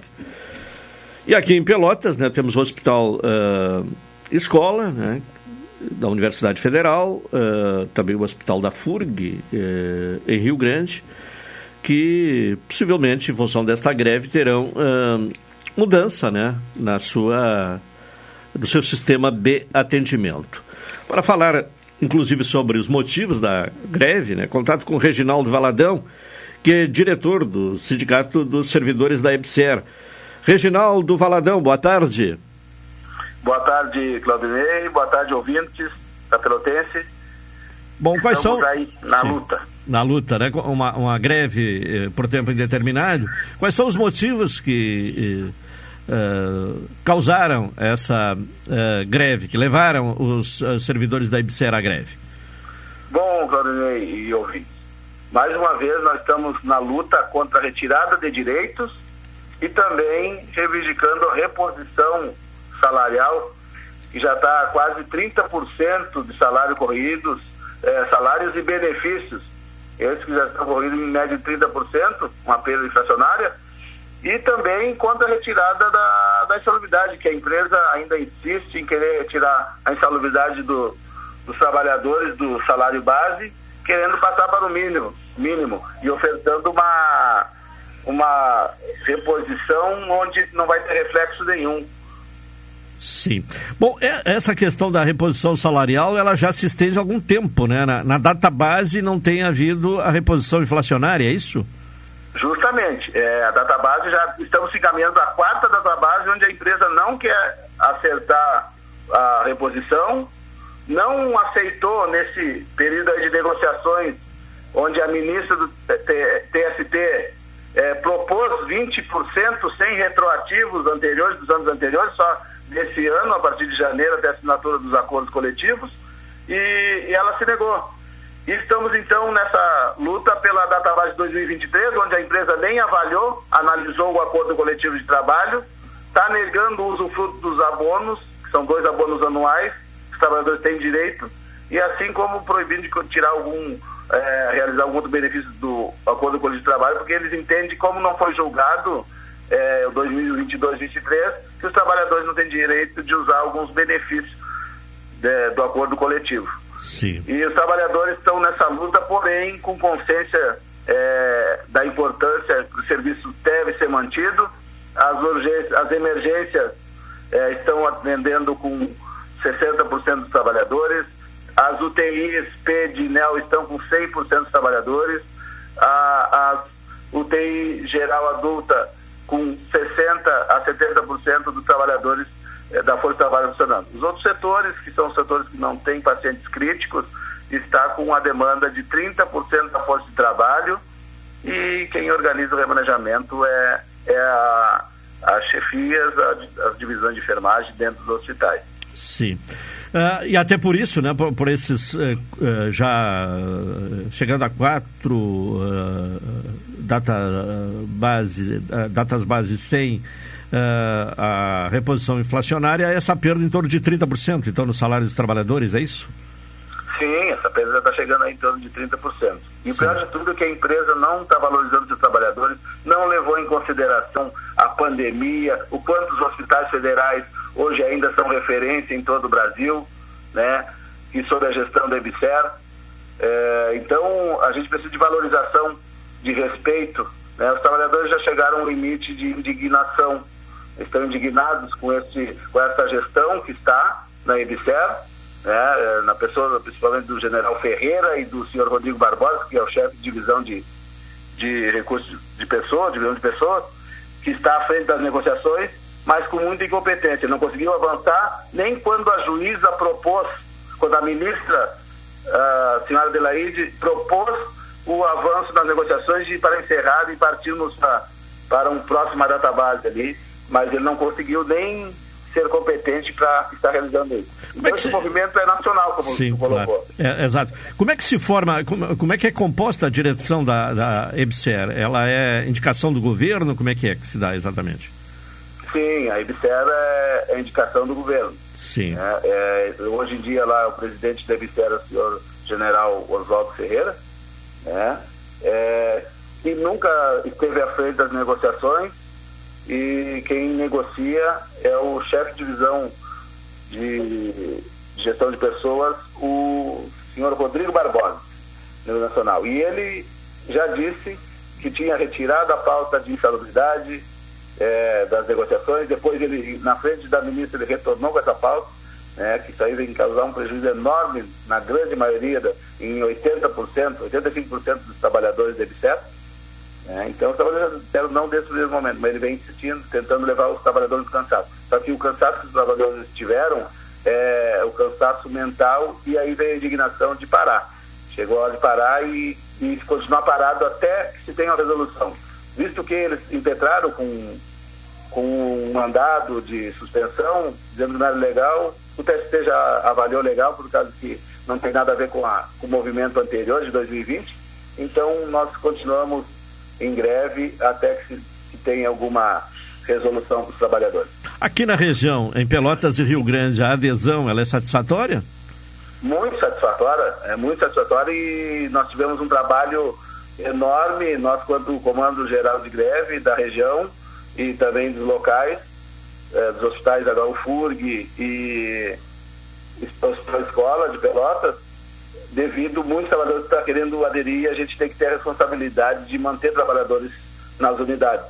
[1.26, 3.88] E aqui em Pelotas né, temos o Hospital uh,
[4.32, 5.20] Escola, né,
[5.82, 7.24] da Universidade Federal,
[7.94, 9.40] também o Hospital da FURG,
[10.28, 11.02] em Rio Grande,
[11.82, 14.74] que possivelmente, em função desta greve, terão
[15.76, 17.80] mudança né, na sua,
[18.58, 20.64] no seu sistema de atendimento.
[21.08, 21.66] Para falar,
[22.02, 26.04] inclusive, sobre os motivos da greve, né, contato com Reginaldo Valadão,
[26.62, 29.84] que é diretor do Sindicato dos Servidores da EBSER.
[30.44, 32.38] Reginaldo Valadão, boa tarde.
[33.44, 34.90] Boa tarde, Claudinei.
[34.90, 35.92] Boa tarde, ouvintes
[36.30, 37.19] da Pelotense.
[38.00, 38.70] Bom, quais Estamos são.
[38.70, 39.28] aí na Sim.
[39.30, 39.62] luta.
[39.88, 40.52] Na luta, né?
[40.54, 43.26] Uma, uma greve eh, por tempo indeterminado.
[43.58, 45.52] Quais são os motivos que
[46.08, 48.38] eh, eh, causaram essa
[48.70, 52.16] eh, greve, que levaram os eh, servidores da IBCER à greve?
[53.10, 54.68] Bom, Claudinei e ouvintes,
[55.32, 58.92] mais uma vez nós estamos na luta contra a retirada de direitos
[59.60, 62.32] e também reivindicando a reposição
[62.80, 63.52] salarial,
[64.12, 67.42] que já está a quase 30% de salário corridos,
[67.84, 69.42] eh, salários e benefícios,
[69.98, 73.54] esses que já estão corridos em média de 30%, uma perda inflacionária,
[74.24, 79.20] e também contra a retirada da, da insalubridade, que a empresa ainda insiste em querer
[79.20, 80.96] retirar a insalubridade do,
[81.46, 83.54] dos trabalhadores do salário base,
[83.86, 87.46] querendo passar para o mínimo, mínimo e ofertando uma,
[88.06, 88.70] uma
[89.06, 91.88] reposição onde não vai ter reflexo nenhum.
[93.00, 93.44] Sim.
[93.80, 97.86] Bom, é- essa questão da reposição salarial, ela já se estende há algum tempo, né?
[97.86, 101.66] Na, na data base não tem havido a reposição inflacionária, é isso?
[102.36, 107.70] Justamente, é, a database já estamos encaminhando à quarta database onde a empresa não quer
[107.80, 108.72] acertar
[109.12, 110.28] a reposição,
[110.88, 114.16] não aceitou nesse período de negociações
[114.74, 117.34] onde a ministra do TST
[117.76, 123.76] é, propôs 20% sem retroativos anteriores, dos anos anteriores, só desse ano, a partir de
[123.76, 125.92] janeiro até a assinatura dos acordos coletivos,
[126.48, 126.54] e,
[127.10, 127.84] e ela se negou.
[128.48, 134.22] E estamos então nessa luta pela database 2023, onde a empresa nem avaliou, analisou o
[134.22, 135.64] acordo coletivo de trabalho,
[136.08, 139.74] está negando o usufruto dos abonos, que são dois abonos anuais,
[140.08, 141.30] que os trabalhadores têm direito,
[141.70, 143.78] e assim como proibindo de tirar algum,
[144.12, 148.18] eh, realizar algum outro benefício do acordo coletivo de trabalho, porque eles entendem como não
[148.18, 149.06] foi julgado
[149.52, 154.38] eh, o 2022-23, que os trabalhadores não têm direito de usar alguns benefícios
[155.24, 156.48] eh, do acordo coletivo.
[156.82, 157.24] Sim.
[157.28, 163.34] E os trabalhadores estão nessa luta, porém, com consciência eh, da importância que o serviço
[163.44, 164.50] deve ser mantido.
[164.96, 166.72] As, urgências, as emergências
[167.32, 168.90] eh, estão atendendo com
[169.44, 171.06] 60% dos trabalhadores.
[171.56, 175.22] As UTIs PED e NEL estão com 100% dos trabalhadores.
[175.78, 176.80] A, as
[177.14, 178.90] UTI geral adulta
[179.30, 182.28] com 60% a 70% dos trabalhadores
[182.72, 183.88] eh, da Força de Trabalho funcionando.
[183.94, 187.06] Os outros setores, que são os setores que não têm pacientes críticos,
[187.52, 190.80] está com a demanda de 30% da força de trabalho
[191.44, 194.86] e quem organiza o remanejamento é, é a,
[195.24, 198.62] as chefias, as divisões de enfermagem dentro dos hospitais.
[198.94, 199.40] Sim.
[199.94, 202.00] Uh, e até por isso, né, por, por esses uh,
[202.38, 203.28] uh, já
[204.12, 205.62] chegando a quatro
[206.90, 207.14] data
[207.86, 208.60] base,
[208.90, 210.02] datas base sem
[211.16, 215.80] a reposição inflacionária, essa perda em torno de 30%, então, no salário dos trabalhadores, é
[215.80, 216.10] isso?
[216.98, 219.38] Sim, essa perda está chegando em torno de 30%.
[219.64, 223.08] E o pior de tudo é que a empresa não está valorizando seus trabalhadores, não
[223.08, 227.24] levou em consideração a pandemia, o quanto os hospitais federais
[227.56, 229.88] hoje ainda são referência em todo o Brasil,
[230.34, 230.66] né?
[231.14, 232.52] E sob a gestão da EBSER.
[233.20, 235.78] É, então, a gente precisa de valorização,
[236.22, 237.08] de respeito.
[237.38, 237.52] Né?
[237.52, 240.24] Os trabalhadores já chegaram a um limite de indignação.
[240.78, 245.10] Estão indignados com, esse, com essa gestão que está na EBSER
[245.44, 249.64] né, é, na pessoa principalmente do general Ferreira e do senhor Rodrigo Barbosa, que é
[249.64, 250.64] o chefe de divisão de,
[251.38, 253.64] de recursos de pessoas, divisão de pessoas,
[254.24, 255.70] que está à frente das negociações,
[256.06, 257.28] mas com muita incompetência.
[257.28, 260.28] Não conseguiu avançar nem quando a juíza propôs,
[260.78, 261.78] quando a ministra,
[262.28, 264.38] a senhora Adelaide, propôs
[264.98, 268.08] o avanço das negociações de, para encerrar e partirmos para,
[268.48, 270.18] para um próximo database ali,
[270.50, 271.94] mas ele não conseguiu nem
[272.34, 274.30] ser competente para estar realizando isso.
[274.54, 274.90] Como então, é esse se...
[274.90, 276.88] movimento é nacional, como Sim, você colocou.
[276.98, 277.22] Claro.
[277.22, 277.54] É, exato.
[277.78, 281.12] Como é que se forma, como, como, é que é composta a direção da, da
[281.14, 281.72] EBSER?
[281.72, 283.56] Ela é indicação do governo?
[283.56, 284.92] Como é que é que se dá exatamente?
[285.72, 288.34] Sim, a EBSER é, é indicação do governo.
[288.60, 288.96] Sim.
[288.98, 293.52] É, é, hoje em dia lá o presidente da EBSER é o senhor general Oswaldo
[293.54, 293.96] Ferreira,
[294.70, 295.00] né?
[295.42, 296.06] É,
[296.42, 296.90] que nunca
[297.26, 298.92] esteve à frente das negociações
[299.68, 302.92] e quem negocia é o chefe de divisão
[303.70, 304.64] de
[304.98, 308.20] gestão de pessoas, o senhor Rodrigo Barbosa,
[308.86, 309.46] no Nacional.
[309.46, 310.06] E ele
[310.50, 311.18] já disse
[311.62, 314.04] que tinha retirado a pauta de insalubridade
[314.60, 318.68] é, das negociações, depois ele, na frente da ministra, ele retornou com essa pauta,
[319.20, 324.10] né, que isso aí vem causar um prejuízo enorme na grande maioria, da, em 80%,
[324.10, 326.02] 85% dos trabalhadores da EBSEP,
[326.90, 330.62] é, então, os trabalhadores não desse mesmo momento, mas ele vem insistindo, tentando levar os
[330.64, 331.48] trabalhadores cansados.
[331.70, 333.64] Só que o cansaço que os trabalhadores tiveram
[334.04, 337.72] é o cansaço mental e aí veio a indignação de parar.
[338.12, 342.16] Chegou a hora de parar e, e continuar parado até que se tenha uma resolução.
[342.58, 344.40] Visto que eles impetraram com,
[345.12, 350.54] com um mandado de suspensão, dizendo que não era legal, o TST já avaliou legal,
[350.54, 353.72] por causa que não tem nada a ver com, a, com o movimento anterior de
[353.72, 354.36] 2020.
[354.78, 356.26] Então, nós continuamos
[356.82, 358.22] em greve até que, se,
[358.52, 359.42] que tenha alguma
[359.86, 361.10] resolução dos trabalhadores.
[361.40, 365.24] Aqui na região, em Pelotas e Rio Grande, a adesão ela é satisfatória?
[366.02, 369.98] Muito satisfatória, é muito satisfatória e nós tivemos um trabalho
[370.38, 373.90] enorme, nós quanto Comando Geral de Greve da região
[374.38, 375.60] e também dos locais,
[376.34, 378.98] eh, dos hospitais da UFURG e
[380.02, 381.56] Hospital Escola de Pelotas,
[382.32, 386.54] devido muitos trabalhadores estar querendo aderir a gente tem que ter a responsabilidade de manter
[386.54, 387.12] trabalhadores
[387.60, 388.26] nas unidades.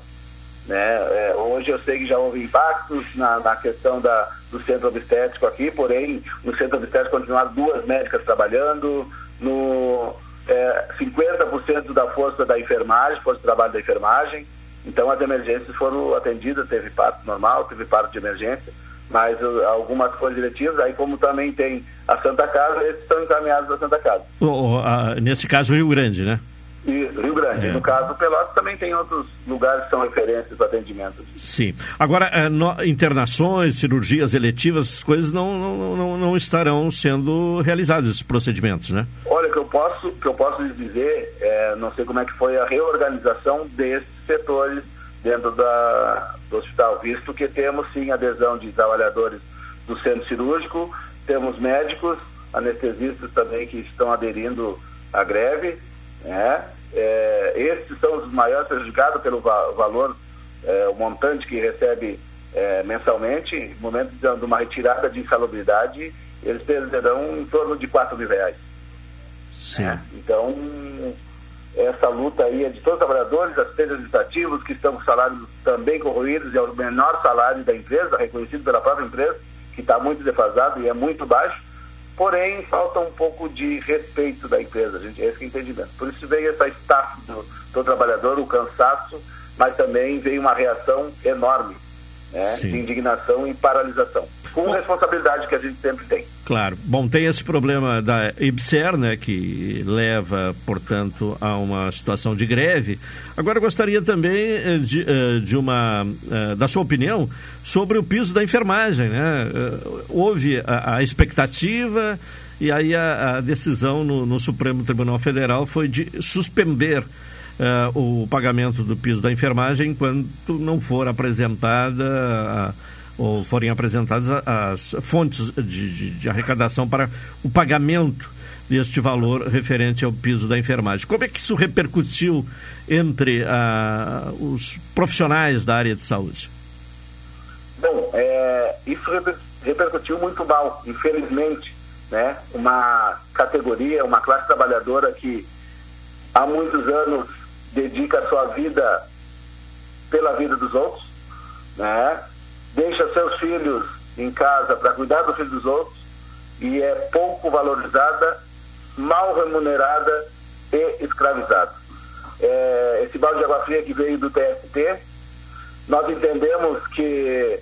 [0.66, 0.78] Né?
[0.78, 5.48] É, hoje eu sei que já houve impactos na, na questão da, do centro obstétrico
[5.48, 9.08] aqui, porém no centro obstétrico continuaram duas médicas trabalhando,
[9.40, 10.14] no
[10.48, 14.48] é, 50% da força da enfermagem, força de trabalho da enfermagem,
[14.86, 18.72] então as emergências foram atendidas, teve parto normal, teve parto de emergência,
[19.10, 23.70] mas uh, algumas coisas diretivas, aí como também tem a Santa Casa, esses são encaminhados
[23.72, 24.24] à Santa Casa.
[24.40, 26.40] Oh, oh, nesse caso, Rio Grande, né?
[26.86, 27.68] Isso, Rio Grande.
[27.68, 27.72] É.
[27.72, 31.26] No caso, Pelotas também tem outros lugares que são referências para atendimento.
[31.38, 31.74] Sim.
[32.00, 38.10] Agora, eh, no, internações, cirurgias eletivas, essas coisas não, não, não, não, estarão sendo realizadas,
[38.10, 39.06] esses procedimentos, né?
[39.26, 42.34] Olha, que eu posso, que eu posso lhes dizer, é, não sei como é que
[42.34, 44.84] foi a reorganização desses setores
[45.24, 49.42] dentro da, do hospital, visto que temos sim adesão de trabalhadores
[49.88, 52.20] do centro cirúrgico, temos médicos,
[52.54, 54.80] anestesistas também que estão aderindo
[55.12, 55.78] à greve,
[56.24, 56.64] né?
[56.94, 60.16] É, esses são os maiores prejudicados pelo va valor,
[60.64, 62.20] é, o montante que recebe
[62.54, 66.14] é, mensalmente, no momento de uma retirada de insalubridade,
[66.44, 68.56] eles perderão em torno de 4 mil reais.
[69.56, 70.00] Sim.
[70.14, 70.56] Então,
[71.76, 76.00] essa luta aí é de todos os trabalhadores, assistentes administrativos, que estão com salários também
[76.00, 79.40] corroídos, e é o menor salário da empresa, reconhecido pela própria empresa,
[79.74, 81.62] que está muito defasado e é muito baixo,
[82.18, 85.90] porém falta um pouco de respeito da empresa, gente, esse é entendimento.
[85.98, 89.22] Por isso veio essa estafa do, do trabalhador, o cansaço,
[89.58, 91.76] mas também veio uma reação enorme
[92.32, 94.28] né, de indignação e paralisação.
[94.54, 96.26] com responsabilidade que a gente sempre tem.
[96.44, 96.76] Claro.
[96.86, 103.00] Bom, tem esse problema da IBSER, né, que leva, portanto, a uma situação de greve.
[103.38, 107.30] Agora, gostaria também eh, de, eh, de uma, eh, da sua opinião
[107.64, 109.48] sobre o piso da enfermagem, né?
[110.10, 112.20] Houve a, a expectativa
[112.60, 117.04] e aí a, a decisão no, no, Supremo Tribunal Federal foi de suspender
[117.94, 122.74] o pagamento do piso da enfermagem enquanto não for apresentada...
[123.22, 125.62] Ou forem apresentadas as fontes de,
[125.94, 127.10] de, de arrecadação para
[127.44, 128.30] o pagamento
[128.70, 131.06] deste valor referente ao piso da enfermagem.
[131.06, 132.46] Como é que isso repercutiu
[132.88, 133.44] entre
[134.40, 136.50] os profissionais da área de saúde?
[137.82, 139.12] Bom, é, isso
[139.66, 141.76] repercutiu muito mal, infelizmente.
[142.10, 142.38] Né?
[142.54, 145.46] Uma categoria, uma classe trabalhadora que
[146.34, 147.39] há muitos anos
[147.72, 149.08] dedica a sua vida
[150.10, 151.04] pela vida dos outros,
[151.78, 152.20] né?
[152.74, 153.86] deixa seus filhos
[154.18, 155.98] em casa para cuidar dos filhos dos outros
[156.60, 158.40] e é pouco valorizada,
[158.98, 160.28] mal remunerada
[160.74, 161.72] e escravizada.
[162.42, 165.00] É, esse balde de água fria que veio do TST,
[165.88, 167.60] nós entendemos que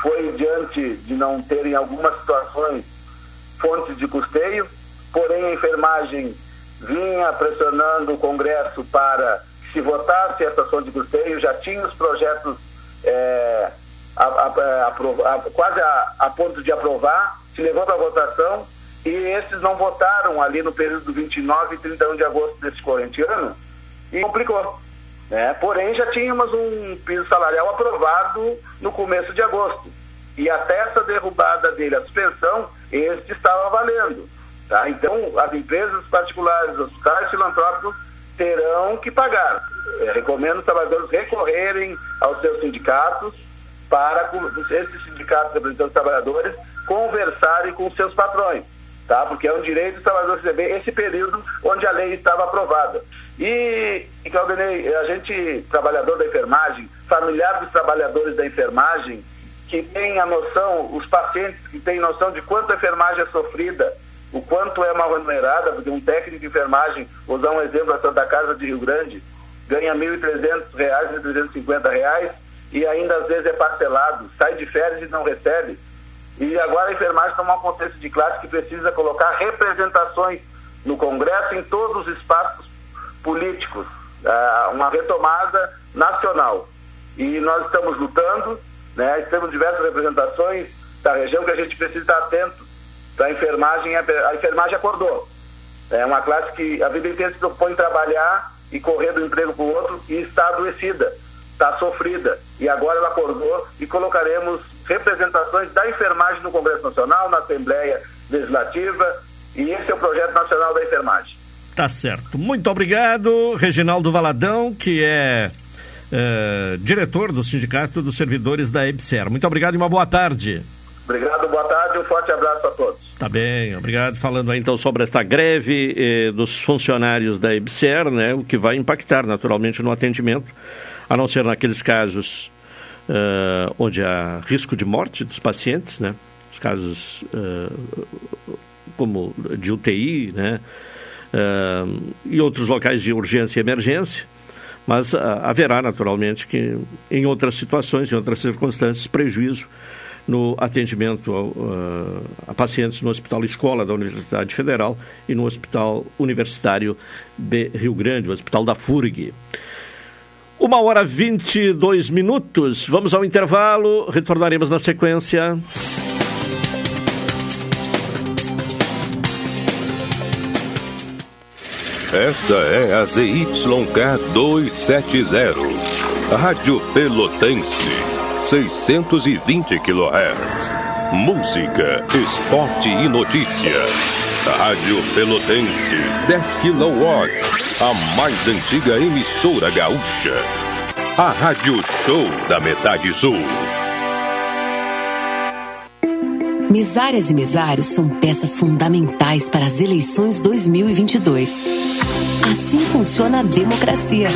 [0.00, 2.84] foi diante de não ter em algumas situações
[3.58, 4.66] fontes de custeio,
[5.12, 6.34] porém a enfermagem
[6.80, 11.94] vinha pressionando o Congresso para que se votasse essa fonte de custeio, já tinha os
[11.94, 12.56] projetos
[13.04, 13.70] é,
[14.16, 18.66] a, a, a, quase a, ponto de aprovar, se levou para votação
[19.04, 23.22] e esses não votaram ali no período do 29 e 31 de agosto desse corrente
[23.22, 23.56] ano
[24.12, 24.78] e complicou.
[25.30, 25.54] Né?
[25.54, 29.90] Porém, já tínhamos um piso salarial aprovado no começo de agosto.
[30.36, 34.28] E até essa derrubada dele, a suspensão, este estava valendo.
[34.70, 34.88] Tá?
[34.88, 37.92] Então, as empresas particulares, os hospitais filantrópicos
[38.36, 39.60] terão que pagar.
[39.98, 43.34] Eu recomendo os trabalhadores recorrerem aos seus sindicatos
[43.88, 44.30] para
[44.70, 46.54] esses sindicatos representantes dos trabalhadores
[46.86, 48.62] conversarem com seus patrões,
[49.08, 49.26] tá?
[49.26, 53.02] Porque é um direito dos trabalhadores receber esse período onde a lei estava aprovada.
[53.40, 59.24] E, e Claudinei, a gente, trabalhador da enfermagem, familiar dos trabalhadores da enfermagem,
[59.66, 63.92] que tem a noção, os pacientes que têm noção de quanto a enfermagem é sofrida,
[64.32, 67.98] o quanto é mal remunerada, porque um técnico de enfermagem, vou usar um exemplo, a
[67.98, 69.22] Santa Casa de Rio Grande,
[69.66, 72.30] ganha R$ 1.300, R$ 1.350,
[72.72, 75.78] e ainda às vezes é parcelado, sai de férias e não recebe.
[76.38, 80.40] E agora a enfermagem está um contexto de classe que precisa colocar representações
[80.84, 82.66] no Congresso em todos os espaços
[83.22, 86.68] políticos, uh, uma retomada nacional.
[87.18, 88.58] E nós estamos lutando,
[88.96, 90.68] né, temos diversas representações
[91.02, 92.69] da região que a gente precisa estar atento.
[93.20, 95.28] A enfermagem, a enfermagem acordou.
[95.90, 99.64] É uma classe que a vida inteira se propõe trabalhar e correr do emprego para
[99.64, 101.12] o outro e está adoecida
[101.60, 102.38] está sofrida.
[102.58, 108.00] E agora ela acordou e colocaremos representações da enfermagem no Congresso Nacional, na Assembleia
[108.30, 109.06] Legislativa,
[109.54, 111.36] e esse é o Projeto Nacional da Enfermagem.
[111.76, 112.38] Tá certo.
[112.38, 115.50] Muito obrigado, Reginaldo Valadão, que é,
[116.10, 119.30] é diretor do Sindicato dos Servidores da EBSER.
[119.30, 120.62] Muito obrigado e uma boa tarde.
[121.04, 122.99] Obrigado, boa tarde e um forte abraço a todos.
[123.20, 124.16] Tá bem, obrigado.
[124.16, 128.76] Falando aí então sobre esta greve eh, dos funcionários da EBSER, né, o que vai
[128.76, 130.50] impactar naturalmente no atendimento
[131.06, 132.50] a não ser naqueles casos
[133.10, 136.14] uh, onde há risco de morte dos pacientes, né?
[136.50, 138.08] Os casos uh,
[138.96, 140.58] como de UTI, né?
[141.34, 144.24] Uh, e outros locais de urgência e emergência,
[144.86, 146.78] mas haverá naturalmente que
[147.10, 149.68] em outras situações, em outras circunstâncias, prejuízo
[150.26, 154.96] no atendimento ao, uh, a pacientes no Hospital Escola da Universidade Federal
[155.28, 156.96] e no Hospital Universitário
[157.36, 159.32] de Rio Grande, o Hospital da FURG.
[160.58, 162.86] Uma hora vinte e dois minutos.
[162.86, 164.10] Vamos ao intervalo.
[164.10, 165.58] Retornaremos na sequência.
[172.12, 177.86] Esta é a ZYK 270, Rádio Pelotense,
[178.44, 180.74] 620 kHz.
[181.12, 183.84] Música, esporte e notícia.
[184.58, 187.30] Rádio Pelotense, 10 kW,
[187.80, 190.34] a mais antiga emissora gaúcha.
[191.18, 193.36] A Rádio Show da Metade Sul.
[196.70, 201.64] Mesárias e mesários são peças fundamentais para as eleições 2022.
[202.48, 204.28] Assim funciona a democracia.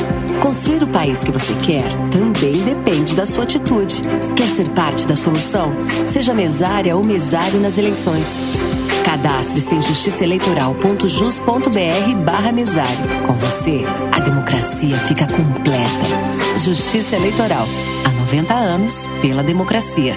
[0.43, 4.03] Construir o país que você quer também depende da sua atitude.
[4.35, 5.71] Quer ser parte da solução?
[6.09, 8.37] Seja mesária ou mesário nas eleições.
[9.05, 12.99] Cadastre-se em justiçaeleitoral.jus.br barra mesário.
[13.29, 16.59] Com você, a democracia fica completa.
[16.59, 17.69] Justiça Eleitoral.
[18.05, 20.17] Há 90 anos, pela democracia.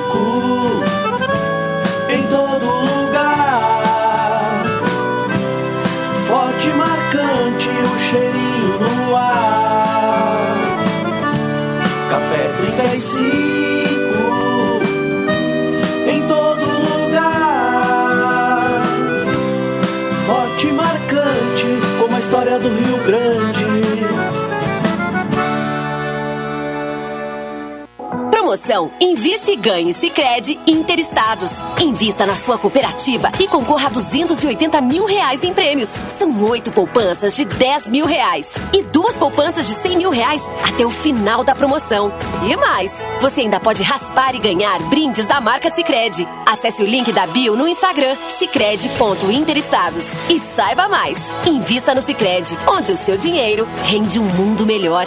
[28.69, 31.51] Promoção Invista e Ganhe Sicredi Interestados.
[31.81, 35.89] Invista na sua cooperativa e concorra a 280 mil reais em prêmios.
[36.19, 40.85] São oito poupanças de 10 mil reais e duas poupanças de 100 mil reais até
[40.85, 42.13] o final da promoção.
[42.47, 42.93] E mais,
[43.23, 46.29] você ainda pode raspar e ganhar brindes da marca Sicredi.
[46.47, 51.19] Acesse o link da bio no Instagram sicredi.interestados e saiba mais.
[51.47, 55.07] Invista no Sicredi, onde o seu dinheiro rende um mundo melhor.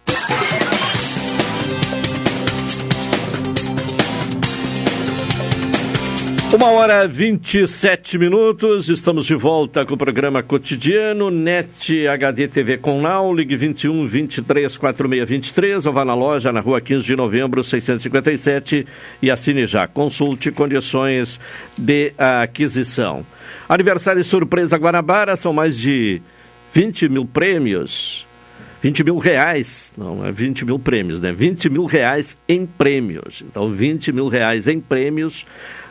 [6.61, 13.01] Uma hora 27 minutos, estamos de volta com o programa cotidiano NET HD TV com
[13.01, 17.63] Now, ligue 21 23 46 23 ou vá na loja na rua 15 de novembro
[17.63, 18.85] 657
[19.23, 19.87] e assine já.
[19.87, 21.39] Consulte condições
[21.75, 23.25] de aquisição.
[23.67, 26.21] Aniversário surpresa Guanabara, são mais de
[26.73, 28.27] 20 mil prêmios.
[28.83, 31.31] 20 mil reais, não é 20 mil prêmios, né?
[31.31, 33.43] 20 mil reais em prêmios.
[33.47, 35.45] Então, 20 mil reais em prêmios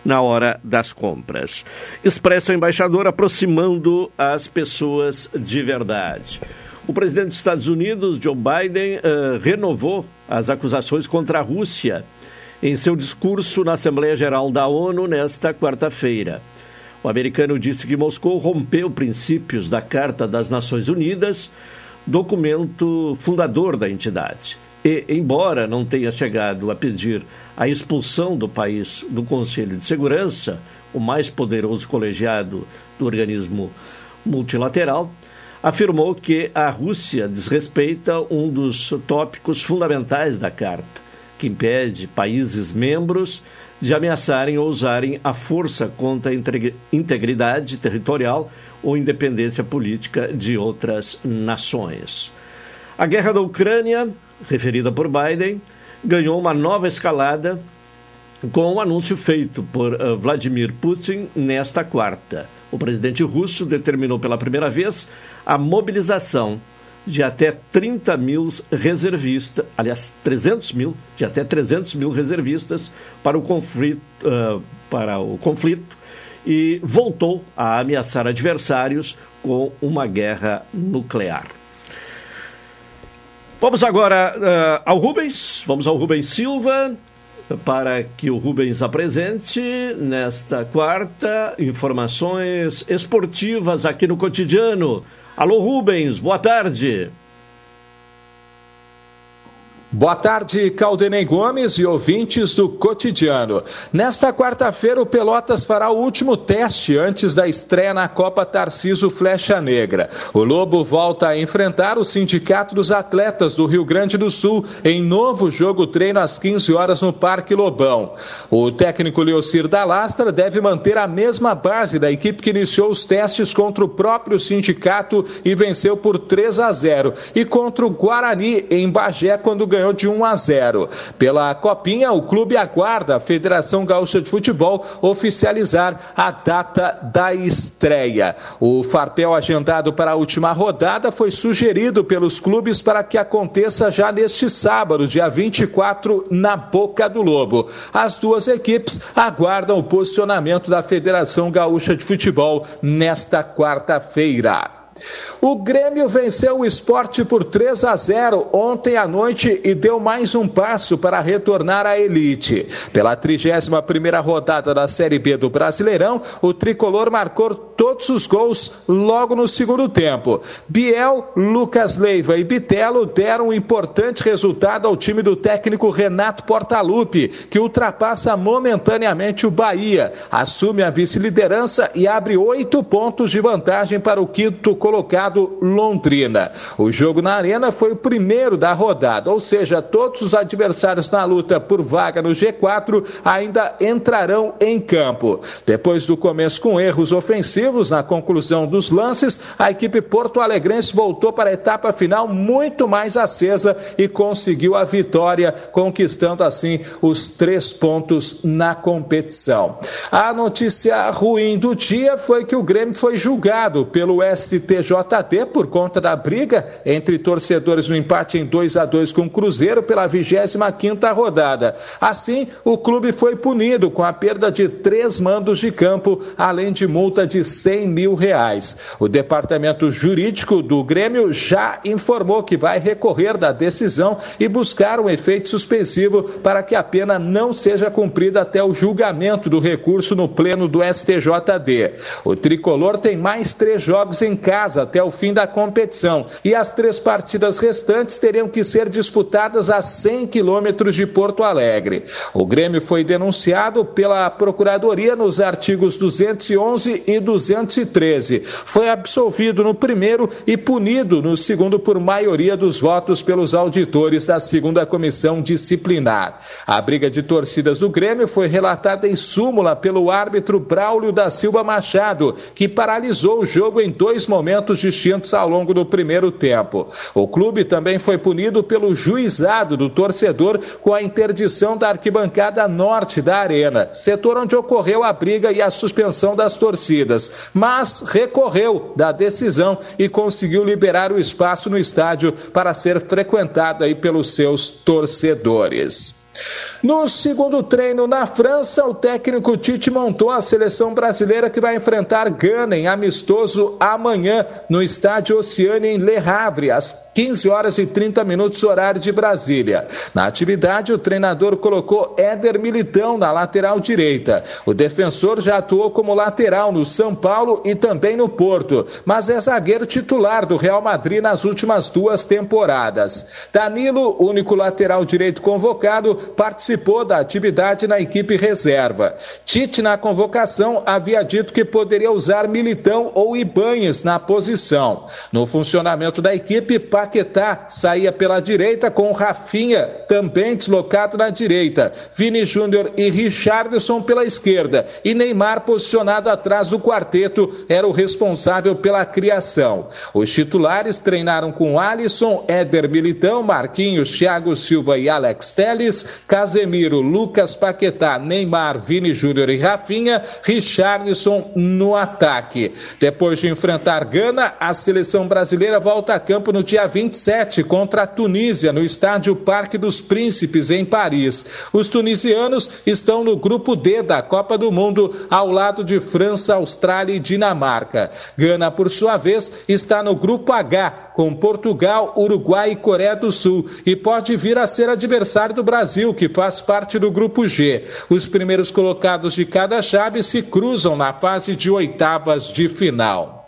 [0.05, 1.65] na hora das compras.
[2.05, 6.41] Expresso Embaixador aproximando as pessoas de verdade.
[6.87, 12.05] O presidente dos Estados Unidos, Joe Biden, uh, renovou as acusações contra a Rússia
[12.63, 16.43] em seu discurso na Assembleia Geral da ONU nesta quarta-feira.
[17.03, 21.51] O americano disse que Moscou rompeu princípios da Carta das Nações Unidas,
[22.07, 24.59] documento fundador da entidade.
[24.85, 27.23] E, embora não tenha chegado a pedir
[27.57, 30.59] a expulsão do país do Conselho de Segurança,
[30.95, 32.67] o mais poderoso colegiado
[32.99, 33.71] do organismo
[34.25, 35.11] multilateral,
[35.63, 41.01] afirmou que a Rússia desrespeita um dos tópicos fundamentais da Carta,
[41.39, 43.43] que impede países membros
[43.81, 46.35] de ameaçarem ou usarem a força contra a
[46.93, 48.51] integridade territorial
[48.83, 52.33] ou independência política de outras nações.
[52.97, 54.09] A guerra da Ucrânia,
[54.49, 55.61] referida por Biden,
[56.05, 57.61] ganhou uma nova escalada
[58.53, 62.49] com o um anúncio feito por uh, Vladimir Putin nesta quarta.
[62.71, 65.09] O presidente russo determinou pela primeira vez
[65.45, 66.61] a mobilização
[67.07, 72.91] de até 30 mil reservistas, aliás, 300 mil, de até 300 mil reservistas
[73.23, 75.99] para o conflito, uh, para o conflito
[76.47, 81.60] e voltou a ameaçar adversários com uma guerra nuclear.
[83.61, 86.97] Vamos agora uh, ao Rubens, vamos ao Rubens Silva,
[87.63, 89.61] para que o Rubens apresente
[89.99, 95.05] nesta quarta informações esportivas aqui no cotidiano.
[95.37, 97.11] Alô Rubens, boa tarde.
[99.93, 103.65] Boa tarde, Caldenei Gomes e ouvintes do Cotidiano.
[103.93, 109.61] Nesta quarta-feira, o Pelotas fará o último teste antes da estreia na Copa Tarciso Flecha
[109.61, 110.09] Negra.
[110.33, 115.03] O Lobo volta a enfrentar o Sindicato dos Atletas do Rio Grande do Sul em
[115.03, 118.13] novo jogo treino às 15 horas no Parque Lobão.
[118.49, 123.05] O técnico Leocir da Lastra deve manter a mesma base da equipe que iniciou os
[123.05, 128.67] testes contra o próprio sindicato e venceu por 3 a 0 e contra o Guarani
[128.71, 130.89] em Bagé quando ganhou ganhou de 1 a 0.
[131.19, 138.37] Pela Copinha, o clube aguarda a Federação Gaúcha de Futebol oficializar a data da estreia.
[138.61, 144.13] O farpel agendado para a última rodada foi sugerido pelos clubes para que aconteça já
[144.13, 147.67] neste sábado, dia 24, na Boca do Lobo.
[147.93, 154.81] As duas equipes aguardam o posicionamento da Federação Gaúcha de Futebol nesta quarta-feira.
[155.43, 160.35] O Grêmio venceu o esporte por 3 a 0 ontem à noite e deu mais
[160.35, 162.69] um passo para retornar à elite.
[162.93, 169.35] Pela 31 rodada da Série B do Brasileirão, o tricolor marcou todos os gols logo
[169.35, 170.43] no segundo tempo.
[170.69, 177.29] Biel, Lucas Leiva e Bitelo deram um importante resultado ao time do técnico Renato Portaluppi,
[177.29, 184.21] que ultrapassa momentaneamente o Bahia, assume a vice-liderança e abre oito pontos de vantagem para
[184.21, 186.53] o quinto colocado Londrina.
[186.79, 191.25] O jogo na Arena foi o primeiro da rodada, ou seja, todos os adversários na
[191.25, 195.41] luta por vaga no G4 ainda entrarão em campo.
[195.67, 201.51] Depois do começo com erros ofensivos na conclusão dos lances, a equipe porto-alegrense voltou para
[201.51, 208.41] a etapa final muito mais acesa e conseguiu a vitória, conquistando assim os três pontos
[208.45, 209.79] na competição.
[210.11, 214.61] A notícia ruim do dia foi que o Grêmio foi julgado pelo ST
[215.23, 219.31] TJD por conta da briga entre torcedores no empate em 2 a 2 com o
[219.31, 221.75] Cruzeiro pela 25ª rodada.
[222.01, 226.87] Assim, o clube foi punido com a perda de três mandos de campo, além de
[226.87, 228.97] multa de 100 mil reais.
[228.99, 235.09] O departamento jurídico do Grêmio já informou que vai recorrer da decisão e buscar um
[235.09, 240.29] efeito suspensivo para que a pena não seja cumprida até o julgamento do recurso no
[240.29, 241.93] pleno do STJD.
[242.25, 246.73] O tricolor tem mais três jogos em casa até o fim da competição e as
[246.73, 252.05] três partidas restantes teriam que ser disputadas a 100 quilômetros de Porto Alegre.
[252.35, 258.41] O Grêmio foi denunciado pela Procuradoria nos artigos 211 e 213.
[258.41, 264.41] Foi absolvido no primeiro e punido no segundo por maioria dos votos pelos auditores da
[264.41, 266.41] segunda comissão disciplinar.
[266.67, 271.63] A briga de torcidas do Grêmio foi relatada em súmula pelo árbitro Braulio da Silva
[271.63, 276.87] Machado, que paralisou o jogo em dois momentos momentos distintos ao longo do primeiro tempo.
[277.15, 283.23] O clube também foi punido pelo juizado do torcedor com a interdição da arquibancada norte
[283.23, 289.11] da arena, setor onde ocorreu a briga e a suspensão das torcidas, mas recorreu da
[289.11, 296.20] decisão e conseguiu liberar o espaço no estádio para ser frequentado aí pelos seus torcedores.
[296.83, 302.31] No segundo treino na França, o técnico Tite montou a seleção brasileira que vai enfrentar
[302.31, 308.25] Gana em amistoso amanhã no estádio Oceane em Le Havre, às 15 horas e 30
[308.25, 309.87] minutos horário de Brasília.
[310.15, 314.43] Na atividade, o treinador colocou Éder Militão na lateral direita.
[314.65, 319.39] O defensor já atuou como lateral no São Paulo e também no Porto, mas é
[319.39, 323.49] zagueiro titular do Real Madrid nas últimas duas temporadas.
[323.53, 329.17] Danilo, único lateral direito convocado, participou da atividade na equipe reserva.
[329.45, 335.07] Tite, na convocação, havia dito que poderia usar Militão ou Ibanhes na posição.
[335.33, 342.45] No funcionamento da equipe, Paquetá saía pela direita com Rafinha, também deslocado na direita, Vini
[342.45, 349.05] Júnior e Richardson pela esquerda e Neymar posicionado atrás do quarteto era o responsável pela
[349.05, 349.89] criação.
[350.13, 357.57] Os titulares treinaram com Alisson, Éder Militão, Marquinhos, Thiago Silva e Alex Teles, Casemiro Lucas
[357.57, 362.73] Paquetá, Neymar, Vini Júnior e Rafinha, Richarlison no ataque.
[362.99, 368.07] Depois de enfrentar Gana, a seleção brasileira volta a campo no dia 27 contra a
[368.07, 371.69] Tunísia, no estádio Parque dos Príncipes, em Paris.
[371.73, 377.15] Os tunisianos estão no grupo D da Copa do Mundo, ao lado de França, Austrália
[377.15, 378.11] e Dinamarca.
[378.37, 383.69] Gana, por sua vez, está no grupo H, com Portugal, Uruguai e Coreia do Sul,
[383.85, 387.85] e pode vir a ser adversário do Brasil, que faz faz parte do grupo G.
[388.09, 393.40] Os primeiros colocados de cada chave se cruzam na fase de oitavas de final.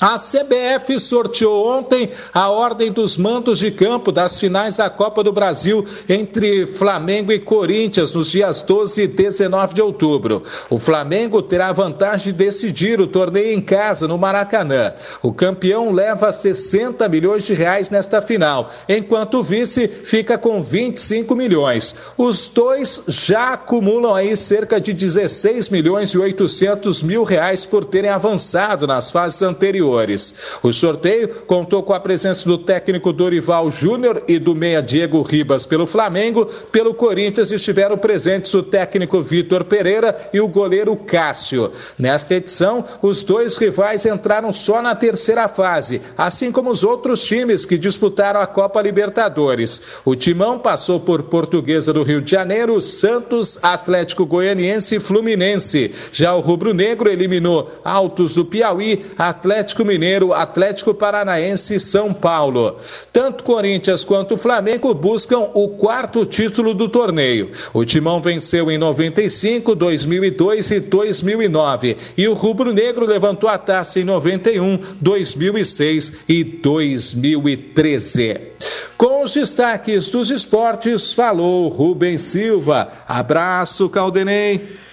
[0.00, 5.30] A CBF sorteou ontem a ordem dos mandos de campo das finais da Copa do
[5.30, 10.42] Brasil entre Flamengo e Corinthians nos dias 12 e 19 de outubro.
[10.70, 14.94] O Flamengo terá a vantagem de decidir o torneio em casa, no Maracanã.
[15.22, 21.36] O campeão leva 60 milhões de reais nesta final, enquanto o vice fica com 25
[21.36, 21.94] milhões.
[22.16, 28.10] Os dois já acumulam aí cerca de 16 milhões e 800 mil reais por terem
[28.10, 30.34] avançado nas fases anteriores anteriores.
[30.62, 35.66] O sorteio contou com a presença do técnico Dorival Júnior e do meia Diego Ribas
[35.66, 36.46] pelo Flamengo.
[36.70, 41.72] Pelo Corinthians estiveram presentes o técnico Vitor Pereira e o goleiro Cássio.
[41.98, 47.64] Nesta edição, os dois rivais entraram só na terceira fase, assim como os outros times
[47.64, 49.82] que disputaram a Copa Libertadores.
[50.04, 55.92] O Timão passou por Portuguesa do Rio de Janeiro, Santos, Atlético Goianiense e Fluminense.
[56.12, 62.12] Já o Rubro Negro eliminou Altos do Piauí, Atlético Atlético Mineiro, Atlético Paranaense e São
[62.12, 62.76] Paulo.
[63.12, 67.50] Tanto Corinthians quanto Flamengo buscam o quarto título do torneio.
[67.72, 74.00] O Timão venceu em 95, 2002 e 2009 e o Rubro Negro levantou a taça
[74.00, 78.40] em 91, 2006 e 2013.
[78.96, 82.88] Com os destaques dos esportes, falou Rubens Silva.
[83.08, 84.89] Abraço, Caldenei.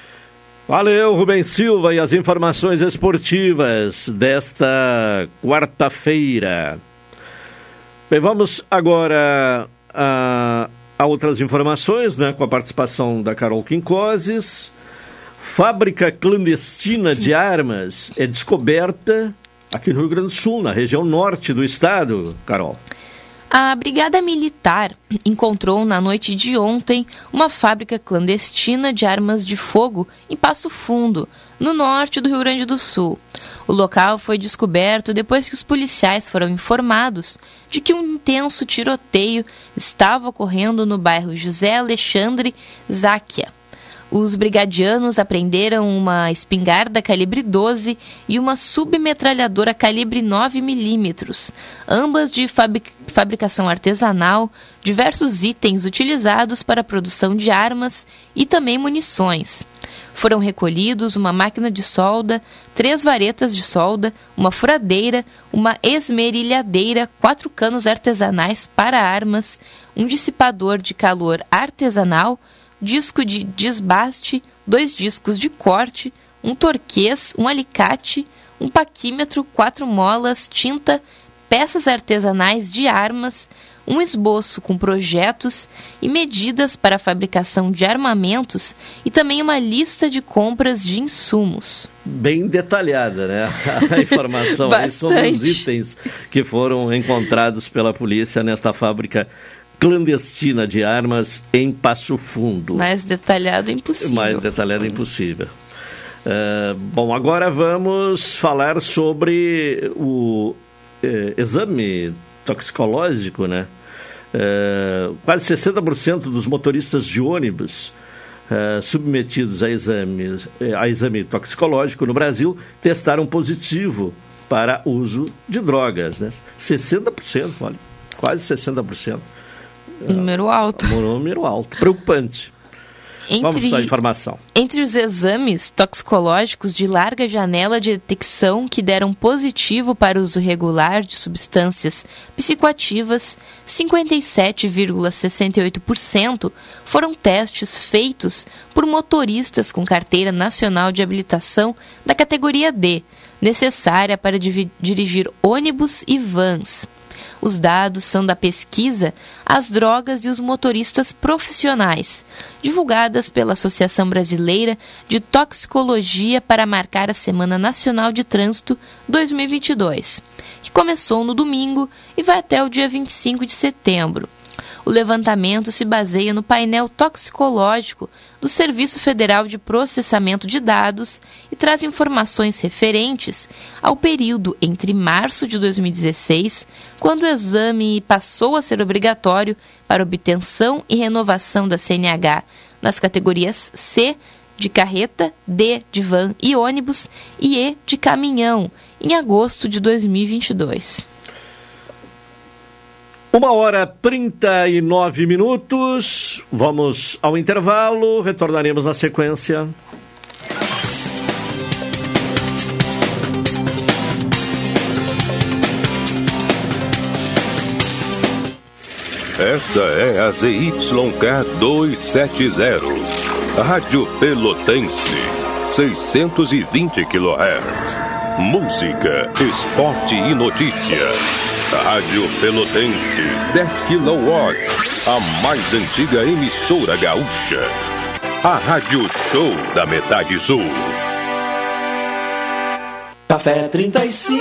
[0.68, 6.78] Valeu, Rubens Silva, e as informações esportivas desta quarta-feira.
[8.09, 14.70] Bem, vamos agora a, a, outras informações, né, com a participação da Carol Quincoses.
[15.41, 19.34] Fábrica clandestina de armas é descoberta
[19.74, 22.78] aqui no Rio Grande do Sul, na região norte do estado, Carol.
[23.49, 24.91] A Brigada Militar
[25.25, 31.29] encontrou na noite de ontem uma fábrica clandestina de armas de fogo em Passo Fundo,
[31.57, 33.17] no norte do Rio Grande do Sul.
[33.65, 37.37] O local foi descoberto depois que os policiais foram informados
[37.69, 39.45] de que um intenso tiroteio
[39.75, 42.53] estava ocorrendo no bairro José Alexandre
[42.91, 43.57] Záquia
[44.10, 47.97] os brigadianos apreenderam uma espingarda calibre 12
[48.28, 51.51] e uma submetralhadora calibre 9 milímetros,
[51.88, 52.47] ambas de
[53.08, 54.49] fabricação artesanal,
[54.82, 59.66] diversos itens utilizados para a produção de armas e também munições.
[60.14, 62.41] Foram recolhidos uma máquina de solda,
[62.74, 69.60] três varetas de solda, uma furadeira, uma esmerilhadeira, quatro canos artesanais para armas,
[69.95, 72.39] um dissipador de calor artesanal,
[72.82, 76.13] disco de desbaste, dois discos de corte,
[76.43, 78.28] um torquês, um alicate,
[78.59, 81.01] um paquímetro, quatro molas, tinta,
[81.49, 83.49] peças artesanais de armas,
[83.88, 85.67] um esboço com projetos
[86.01, 88.75] e medidas para a fabricação de armamentos
[89.05, 91.88] e também uma lista de compras de insumos.
[92.03, 93.49] Bem detalhada, né?
[93.89, 95.97] A informação sobre os itens
[96.30, 99.28] que foram encontrados pela polícia nesta fábrica
[99.80, 102.75] clandestina de armas em Passo Fundo.
[102.75, 104.15] Mais detalhado impossível.
[104.15, 105.47] Mais detalhado impossível.
[106.25, 110.55] Uh, bom, agora vamos falar sobre o
[111.03, 112.13] uh, exame
[112.45, 113.67] toxicológico, né?
[114.34, 117.93] é, quase 60% dos motoristas de ônibus
[118.49, 124.13] é, submetidos a, exames, é, a exame toxicológico no Brasil testaram positivo
[124.47, 126.19] para uso de drogas.
[126.19, 126.32] Né?
[126.59, 127.75] 60%, olha,
[128.15, 129.19] quase 60%.
[130.01, 130.87] Número alto.
[130.87, 131.77] Número alto.
[131.77, 132.51] Preocupante.
[133.29, 134.39] Entre, Vamos à informação.
[134.55, 140.39] Entre os exames toxicológicos de larga janela de detecção que deram positivo para o uso
[140.39, 142.05] regular de substâncias
[142.37, 143.37] psicoativas,
[143.67, 146.49] 57,68%
[146.85, 151.75] foram testes feitos por motoristas com carteira nacional de habilitação
[152.05, 153.03] da categoria D,
[153.41, 156.87] necessária para dirigir ônibus e vans.
[157.41, 159.13] Os dados são da pesquisa
[159.45, 162.25] As Drogas e os Motoristas Profissionais,
[162.61, 164.77] divulgadas pela Associação Brasileira
[165.07, 168.77] de Toxicologia para marcar a Semana Nacional de Trânsito
[169.07, 170.21] 2022,
[170.63, 174.27] que começou no domingo e vai até o dia 25 de setembro.
[174.88, 178.09] O levantamento se baseia no painel toxicológico
[178.39, 181.19] do Serviço Federal de Processamento de Dados
[181.51, 183.49] e traz informações referentes
[183.81, 186.65] ao período entre março de 2016,
[187.01, 192.45] quando o exame passou a ser obrigatório para obtenção e renovação da CNH
[192.81, 194.15] nas categorias C
[194.55, 197.09] de carreta, D de van e ônibus
[197.41, 198.71] e E de caminhão,
[199.01, 201.16] em agosto de 2022.
[203.38, 206.41] Uma hora trinta e nove minutos.
[206.51, 208.19] Vamos ao intervalo.
[208.21, 209.67] Retornaremos na sequência.
[219.39, 225.15] Esta é a ZYK 270, Rádio Pelotense,
[225.69, 227.99] 620 kHz.
[228.39, 231.11] Música, esporte e notícia.
[231.76, 234.32] Rádio Pelotense, 10 kW,
[235.05, 237.59] a mais antiga emissora gaúcha.
[238.41, 240.63] A Rádio Show da Metade Sul.
[243.28, 244.34] Café 35,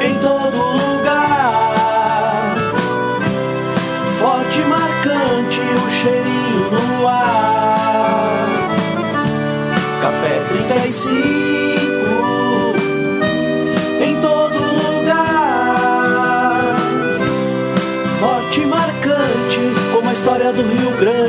[0.00, 2.54] em todo lugar.
[4.20, 8.70] Forte, marcante, o cheirinho no ar.
[10.00, 11.45] Café 35.
[20.52, 21.25] Do Rio Grande.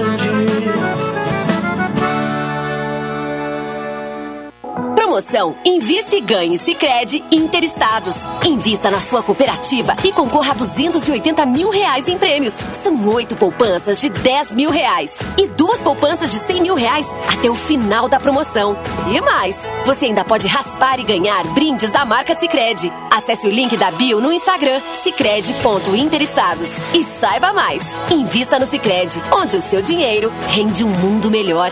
[5.17, 8.15] Promoção Invista e Ganhe Sicredi Interestados.
[8.45, 12.53] Invista na sua cooperativa e concorra a 280 mil reais em prêmios.
[12.83, 17.49] São oito poupanças de 10 mil reais e duas poupanças de 100 mil reais até
[17.49, 18.77] o final da promoção.
[19.11, 19.57] E mais,
[19.87, 22.93] você ainda pode raspar e ganhar brindes da marca Sicredi.
[23.09, 27.81] Acesse o link da bio no Instagram, cicred.interestados e saiba mais.
[28.11, 31.71] Invista no Sicredi, onde o seu dinheiro rende um mundo melhor.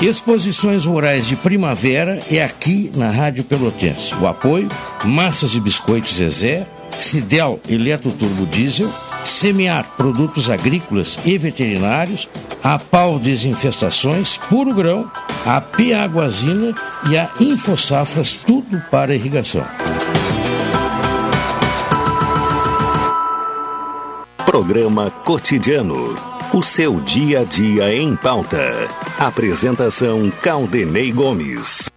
[0.00, 4.14] Exposições Rurais de Primavera é aqui na Rádio Pelotense.
[4.14, 4.66] O apoio:
[5.04, 6.66] Massas e Biscoitos Zezé,
[6.98, 8.90] Cidel Eletroturbo Diesel,
[9.24, 12.30] Semear Produtos Agrícolas e Veterinários,
[12.64, 15.10] a Pau Desinfestações, Puro Grão,
[15.44, 16.74] a Piaguazina
[17.10, 19.66] e a Infosafras, tudo para irrigação.
[24.46, 26.29] Programa Cotidiano.
[26.52, 28.88] O seu dia a dia em pauta.
[29.20, 31.88] Apresentação Caldenei Gomes.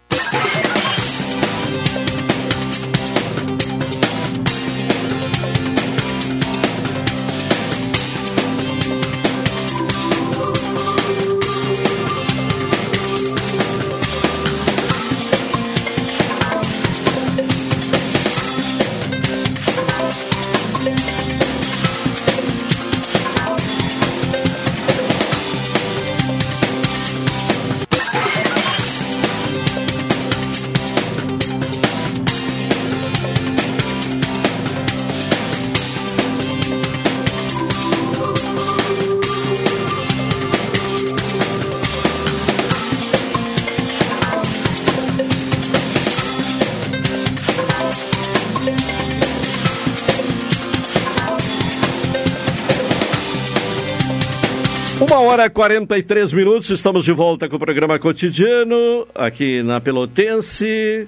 [55.34, 61.08] Hora e 43 minutos, estamos de volta com o programa cotidiano aqui na Pelotense.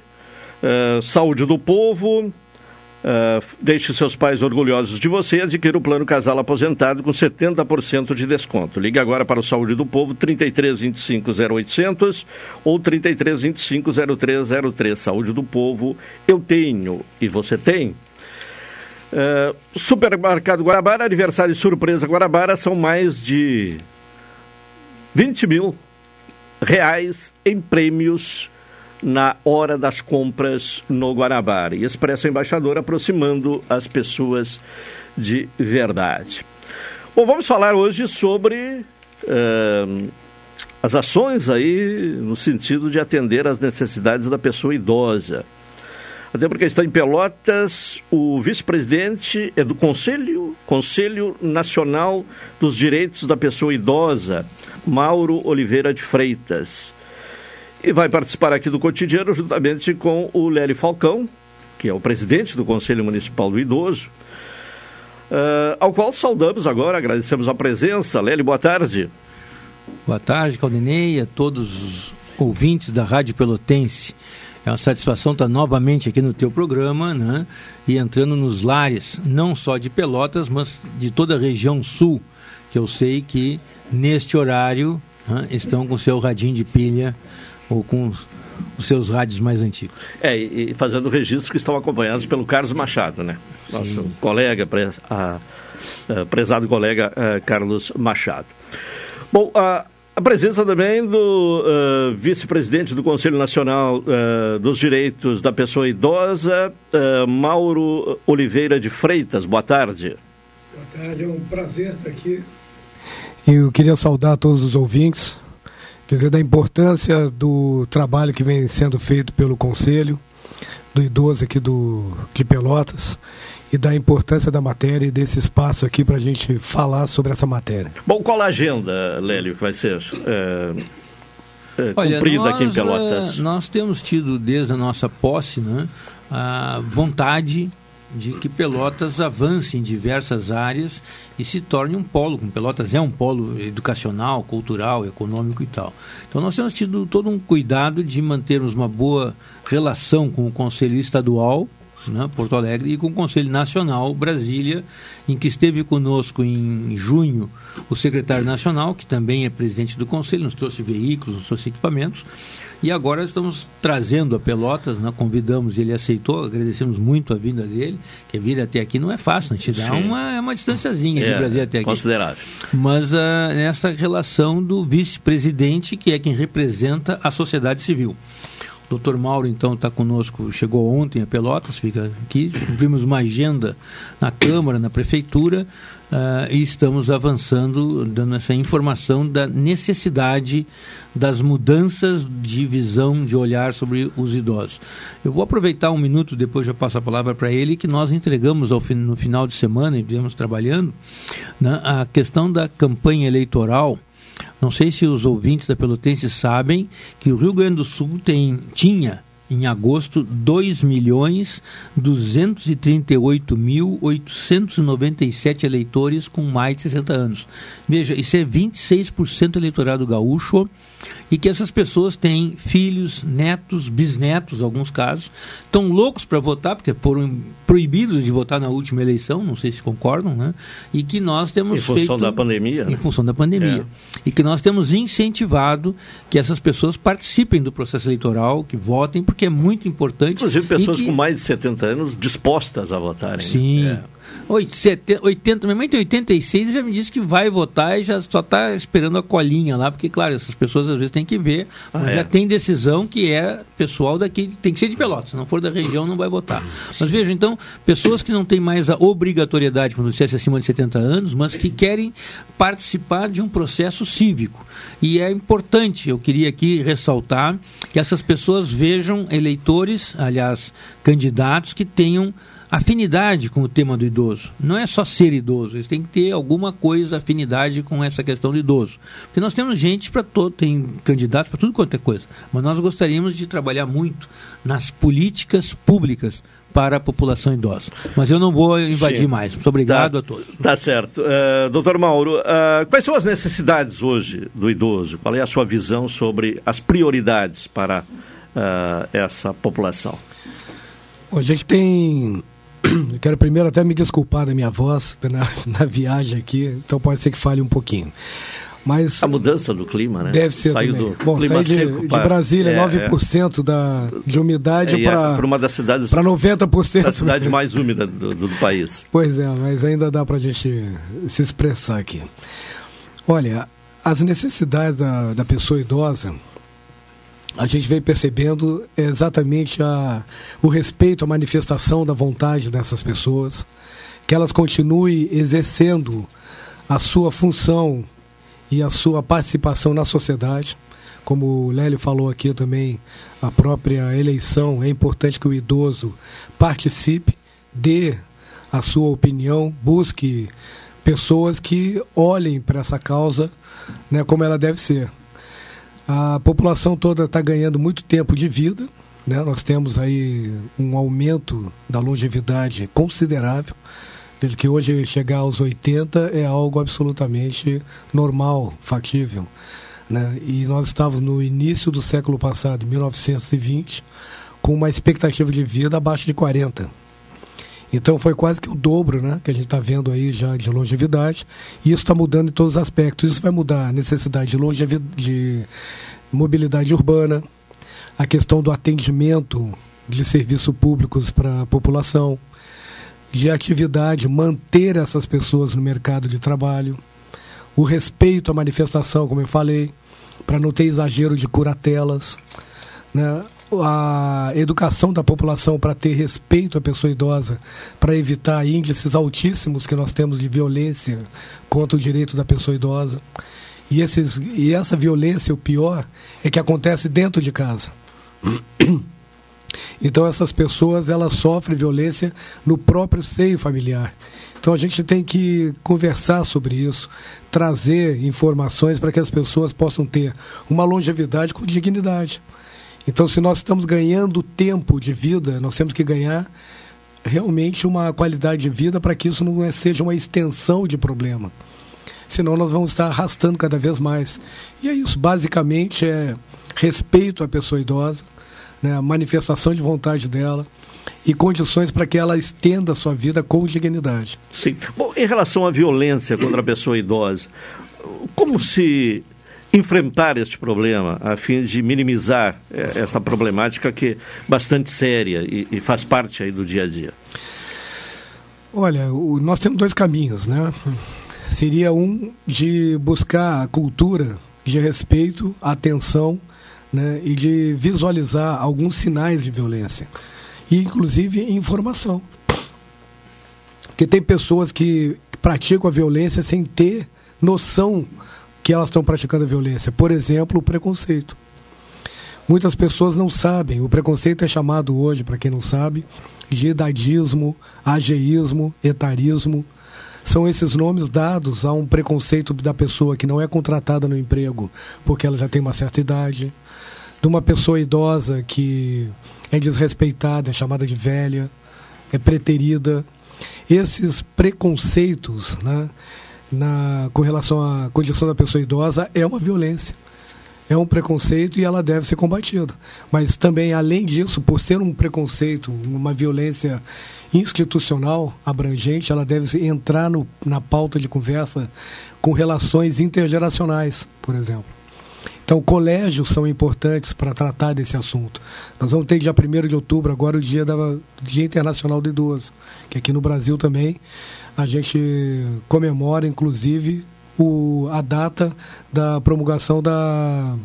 [0.64, 2.22] Uh, saúde do povo.
[2.24, 8.16] Uh, deixe seus pais orgulhosos de você e adquira o plano casal aposentado com 70%
[8.16, 8.80] de desconto.
[8.80, 12.26] Ligue agora para o Saúde do Povo 33 25 0800
[12.64, 14.98] ou 33 25 0303.
[14.98, 15.96] Saúde do Povo,
[16.28, 17.90] eu tenho e você tem.
[19.14, 23.78] Uh, Supermercado Guarabara, aniversário surpresa Guarabara, são mais de
[25.16, 25.76] 20 mil
[26.62, 28.52] reais em prêmios
[29.02, 31.74] na hora das compras no Guarabara.
[31.74, 34.60] E Expresso Embaixador aproximando as pessoas
[35.18, 36.46] de verdade.
[37.16, 38.86] Bom, vamos falar hoje sobre
[39.24, 40.10] uh,
[40.84, 45.46] as ações aí no sentido de atender às necessidades da pessoa idosa.
[46.34, 52.26] Até porque está em Pelotas o vice-presidente é do Conselho, Conselho Nacional
[52.60, 54.46] dos Direitos da Pessoa Idosa,
[54.86, 56.94] Mauro Oliveira de Freitas.
[57.84, 61.30] E vai participar aqui do cotidiano juntamente com o Lélio Falcão,
[61.78, 64.10] que é o presidente do Conselho Municipal do Idoso,
[65.30, 68.22] uh, ao qual saudamos agora, agradecemos a presença.
[68.22, 69.10] Lélio, boa tarde.
[70.06, 74.16] Boa tarde, Caldenei, a todos os ouvintes da Rádio Pelotense.
[74.66, 77.46] É uma satisfação estar novamente aqui no teu programa, né?
[77.88, 82.20] E entrando nos lares, não só de Pelotas, mas de toda a região sul,
[82.72, 83.60] que eu sei que
[83.92, 87.16] neste horário né, estão com seu radinho de pilha
[87.70, 88.12] ou com
[88.78, 89.96] os seus rádios mais antigos.
[90.22, 93.38] É, e fazendo registro que estão acompanhados pelo Carlos Machado, né?
[93.72, 94.12] Nosso Sim.
[94.22, 94.68] colega,
[95.10, 95.40] a,
[96.10, 98.48] a, prezado colega a, Carlos Machado.
[99.32, 99.86] Bom, a,
[100.16, 106.72] a presença também do uh, vice-presidente do Conselho Nacional uh, dos Direitos da Pessoa Idosa,
[106.94, 109.46] uh, Mauro Oliveira de Freitas.
[109.46, 110.16] Boa tarde.
[110.74, 112.42] Boa tarde, é um prazer estar aqui.
[113.48, 115.38] Eu queria saudar todos os ouvintes,
[116.08, 120.20] dizer da importância do trabalho que vem sendo feito pelo Conselho,
[120.96, 123.20] do idoso aqui do, de Pelotas
[123.72, 127.46] e da importância da matéria e desse espaço aqui para a gente falar sobre essa
[127.46, 127.92] matéria.
[128.08, 130.74] Bom, qual a agenda, Lélio, que vai ser é,
[131.78, 133.38] é, Olha, cumprida nós, aqui em Pelotas?
[133.38, 135.88] É, nós temos tido, desde a nossa posse, né,
[136.32, 137.70] a vontade
[138.16, 141.04] de que Pelotas avance em diversas áreas
[141.38, 145.94] e se torne um polo, como Pelotas é um polo educacional, cultural, econômico e tal.
[146.28, 149.36] Então nós temos tido todo um cuidado de mantermos uma boa
[149.66, 151.68] relação com o Conselho Estadual,
[152.12, 154.84] né, Porto Alegre, e com o Conselho Nacional Brasília,
[155.28, 157.50] em que esteve conosco em junho
[157.90, 162.26] o secretário nacional, que também é presidente do Conselho, nos trouxe veículos, nos trouxe equipamentos,
[162.84, 167.98] e agora estamos trazendo a Pelotas, né, convidamos, ele aceitou, agradecemos muito a vinda dele,
[168.30, 171.32] que vir até aqui não é fácil, a gente dá uma, é uma distânciazinha é,
[171.32, 171.86] de Brasília até aqui.
[171.86, 172.44] Considerável.
[172.74, 173.16] Mas uh,
[173.56, 178.16] nessa relação do vice-presidente, que é quem representa a sociedade civil.
[178.90, 182.48] Doutor Mauro, então, está conosco, chegou ontem a Pelotas, fica aqui.
[182.48, 183.76] Vimos uma agenda
[184.22, 185.66] na Câmara, na Prefeitura,
[186.12, 190.68] uh, e estamos avançando, dando essa informação da necessidade
[191.16, 194.80] das mudanças de visão, de olhar sobre os idosos.
[195.24, 198.72] Eu vou aproveitar um minuto, depois já passo a palavra para ele, que nós entregamos
[198.72, 200.94] ao, no final de semana, e viemos trabalhando,
[201.60, 203.98] né, a questão da campanha eleitoral
[204.62, 206.90] não sei se os ouvintes da Pelotense sabem
[207.20, 211.62] que o Rio Grande do Sul tem, tinha em agosto 2 milhões
[211.96, 217.48] 238 mil 897 eleitores com mais de 60 anos.
[217.88, 220.68] Veja, isso é 26% do eleitorado gaúcho
[221.32, 225.32] e que essas pessoas têm filhos, netos, bisnetos, alguns casos,
[225.64, 229.82] estão loucos para votar, porque foram proibidos de votar na última eleição, não sei se
[229.82, 230.54] concordam, né?
[230.94, 232.84] E que nós temos Em função feito, da pandemia.
[232.84, 232.98] Em né?
[232.98, 233.86] função da pandemia.
[234.26, 235.96] E que nós temos incentivado
[236.30, 240.34] que essas pessoas participem do processo eleitoral, que votem, porque é muito importante.
[240.34, 243.46] Inclusive pessoas que, com mais de 70 anos dispostas a votarem.
[243.46, 243.52] né?
[243.52, 243.88] Sim.
[243.88, 244.15] É.
[244.48, 248.22] 80, 80, minha mãe tem 86 e já me disse que vai votar e já
[248.22, 251.68] só está esperando a colinha lá, porque, claro, essas pessoas às vezes têm que ver,
[251.94, 252.16] Ah, mas é.
[252.16, 255.60] já tem decisão que é pessoal daqui, tem que ser de Pelotas, se não for
[255.60, 256.64] da região não vai votar.
[257.00, 261.00] Mas veja, então, pessoas que não têm mais a obrigatoriedade, quando dissesse acima de 70
[261.00, 262.14] anos, mas que querem
[262.58, 264.66] participar de um processo cívico.
[265.02, 267.58] E é importante, eu queria aqui ressaltar,
[267.92, 270.72] que essas pessoas vejam eleitores, aliás,
[271.04, 272.34] candidatos que tenham
[272.76, 274.52] afinidade com o tema do idoso.
[274.60, 278.52] Não é só ser idoso, eles têm que ter alguma coisa, afinidade com essa questão
[278.52, 278.98] do idoso.
[279.24, 282.26] Porque nós temos gente para todo, tem candidatos para tudo quanto é coisa.
[282.52, 284.28] Mas nós gostaríamos de trabalhar muito
[284.64, 286.44] nas políticas públicas
[286.74, 287.90] para a população idosa.
[288.18, 289.28] Mas eu não vou invadir Sim.
[289.28, 289.54] mais.
[289.54, 290.46] Muito obrigado Tá- a todos.
[290.62, 291.22] Tá certo.
[291.22, 295.18] Uh, doutor Mauro, uh, quais são as necessidades hoje do idoso?
[295.20, 300.18] Qual é a sua visão sobre as prioridades para uh, essa população?
[301.32, 302.44] A gente tem.
[303.14, 305.48] Eu quero primeiro até me desculpar da minha voz na,
[305.80, 308.12] na viagem aqui, então pode ser que fale um pouquinho.
[308.86, 310.32] Mas A mudança do clima, né?
[310.32, 311.10] deve ser Saiu também.
[311.12, 315.46] do Bom, clima de, de Brasília, é, 9% da, de umidade É, é para para
[315.46, 317.04] uma das cidades para 90%.
[317.08, 319.04] a cidade mais úmida do, do- do país.
[319.12, 320.86] Pois é, mas ainda dá para a gente
[321.28, 322.22] se expressar aqui.
[323.28, 323.68] Olha,
[324.04, 326.32] as necessidades da, da pessoa idosa,
[327.58, 330.24] a gente vem percebendo exatamente a,
[330.62, 333.66] o respeito à manifestação da vontade dessas pessoas,
[334.28, 336.26] que elas continuem exercendo
[336.88, 338.04] a sua função
[338.70, 340.78] e a sua participação na sociedade.
[341.24, 343.00] Como o Lélio falou aqui também,
[343.42, 346.14] a própria eleição, é importante que o idoso
[346.60, 347.38] participe,
[347.74, 348.18] dê
[348.72, 350.50] a sua opinião, busque
[351.04, 353.50] pessoas que olhem para essa causa
[354.10, 355.10] né, como ela deve ser.
[356.08, 358.88] A população toda está ganhando muito tempo de vida,
[359.26, 359.42] né?
[359.44, 363.74] nós temos aí um aumento da longevidade considerável.
[364.40, 367.82] Veja que hoje chegar aos 80 é algo absolutamente
[368.14, 369.48] normal, factível.
[370.08, 370.38] Né?
[370.46, 374.04] E nós estávamos no início do século passado, 1920,
[374.62, 376.88] com uma expectativa de vida abaixo de 40.
[377.94, 380.70] Então foi quase que o dobro né, que a gente está vendo aí já de
[380.70, 381.48] longevidade.
[381.84, 383.32] E isso está mudando em todos os aspectos.
[383.32, 385.64] Isso vai mudar a necessidade de, longevi- de
[386.32, 387.44] mobilidade urbana,
[388.18, 389.72] a questão do atendimento
[390.08, 392.38] de serviços públicos para a população,
[393.32, 396.98] de atividade, manter essas pessoas no mercado de trabalho,
[397.76, 399.94] o respeito à manifestação, como eu falei,
[400.46, 402.38] para não ter exagero de curatelas,
[403.14, 403.44] né?
[403.82, 407.60] A educação da população para ter respeito à pessoa idosa,
[408.00, 411.20] para evitar índices altíssimos que nós temos de violência
[411.70, 413.22] contra o direito da pessoa idosa.
[413.90, 416.08] E, esses, e essa violência, o pior,
[416.44, 417.92] é que acontece dentro de casa.
[420.02, 422.32] Então essas pessoas elas sofrem violência
[422.66, 424.14] no próprio seio familiar.
[424.58, 427.10] Então a gente tem que conversar sobre isso,
[427.52, 430.34] trazer informações para que as pessoas possam ter
[430.70, 432.42] uma longevidade com dignidade.
[433.08, 436.50] Então se nós estamos ganhando tempo de vida, nós temos que ganhar
[437.24, 441.52] realmente uma qualidade de vida para que isso não é- seja uma extensão de problema.
[442.28, 444.40] Senão nós vamos estar arrastando cada vez mais.
[444.82, 446.36] E é isso, basicamente é
[446.76, 448.24] respeito à pessoa idosa,
[448.82, 450.66] né, manifestação de vontade dela
[451.26, 454.40] e condições para que ela estenda a sua vida com dignidade.
[454.52, 454.76] Sim.
[454.98, 457.48] Bom, em relação à violência contra a pessoa idosa,
[458.36, 459.24] como se
[459.78, 465.68] enfrentar este problema a fim de minimizar eh, esta problemática que é bastante séria e,
[465.72, 467.12] e faz parte aí do dia a dia?
[468.74, 470.74] Olha, o- nós temos dois caminhos, né?
[471.50, 476.40] Seria um de buscar a cultura de respeito, atenção,
[476.92, 477.22] né?
[477.24, 480.08] E de visualizar alguns sinais de violência.
[480.70, 482.22] E, inclusive, informação.
[483.88, 487.08] Porque tem pessoas que praticam a violência sem ter
[487.42, 488.06] noção
[488.66, 489.92] que elas estão praticando violência.
[489.92, 491.38] Por exemplo, o preconceito.
[492.50, 493.80] Muitas pessoas não sabem.
[493.80, 496.04] O preconceito é chamado hoje, para quem não sabe,
[496.50, 497.56] de idadismo,
[497.86, 499.64] ageísmo, etarismo.
[500.24, 504.72] São esses nomes dados a um preconceito da pessoa que não é contratada no emprego
[505.06, 506.52] porque ela já tem uma certa idade,
[507.22, 509.08] de uma pessoa idosa que
[509.52, 511.52] é desrespeitada, é chamada de velha,
[512.12, 513.06] é preterida.
[513.70, 515.88] Esses preconceitos né,
[516.52, 519.96] na, com relação à condição da pessoa idosa é uma violência.
[520.68, 522.74] É um preconceito e ela deve ser combatida.
[523.12, 526.82] Mas também, além disso, por ser um preconceito, uma violência
[527.32, 531.70] institucional abrangente, ela deve entrar no, na pauta de conversa
[532.20, 534.76] com relações intergeracionais, por exemplo.
[535.44, 538.42] Então, colégios são importantes para tratar desse assunto.
[538.80, 540.74] Nós vamos ter dia 1 de outubro, agora o dia, da,
[541.22, 542.52] dia Internacional do Idoso,
[542.90, 543.98] que aqui no Brasil também
[544.58, 547.06] a gente comemora, inclusive,
[547.38, 548.56] o, a data
[548.92, 550.56] da promulgação da,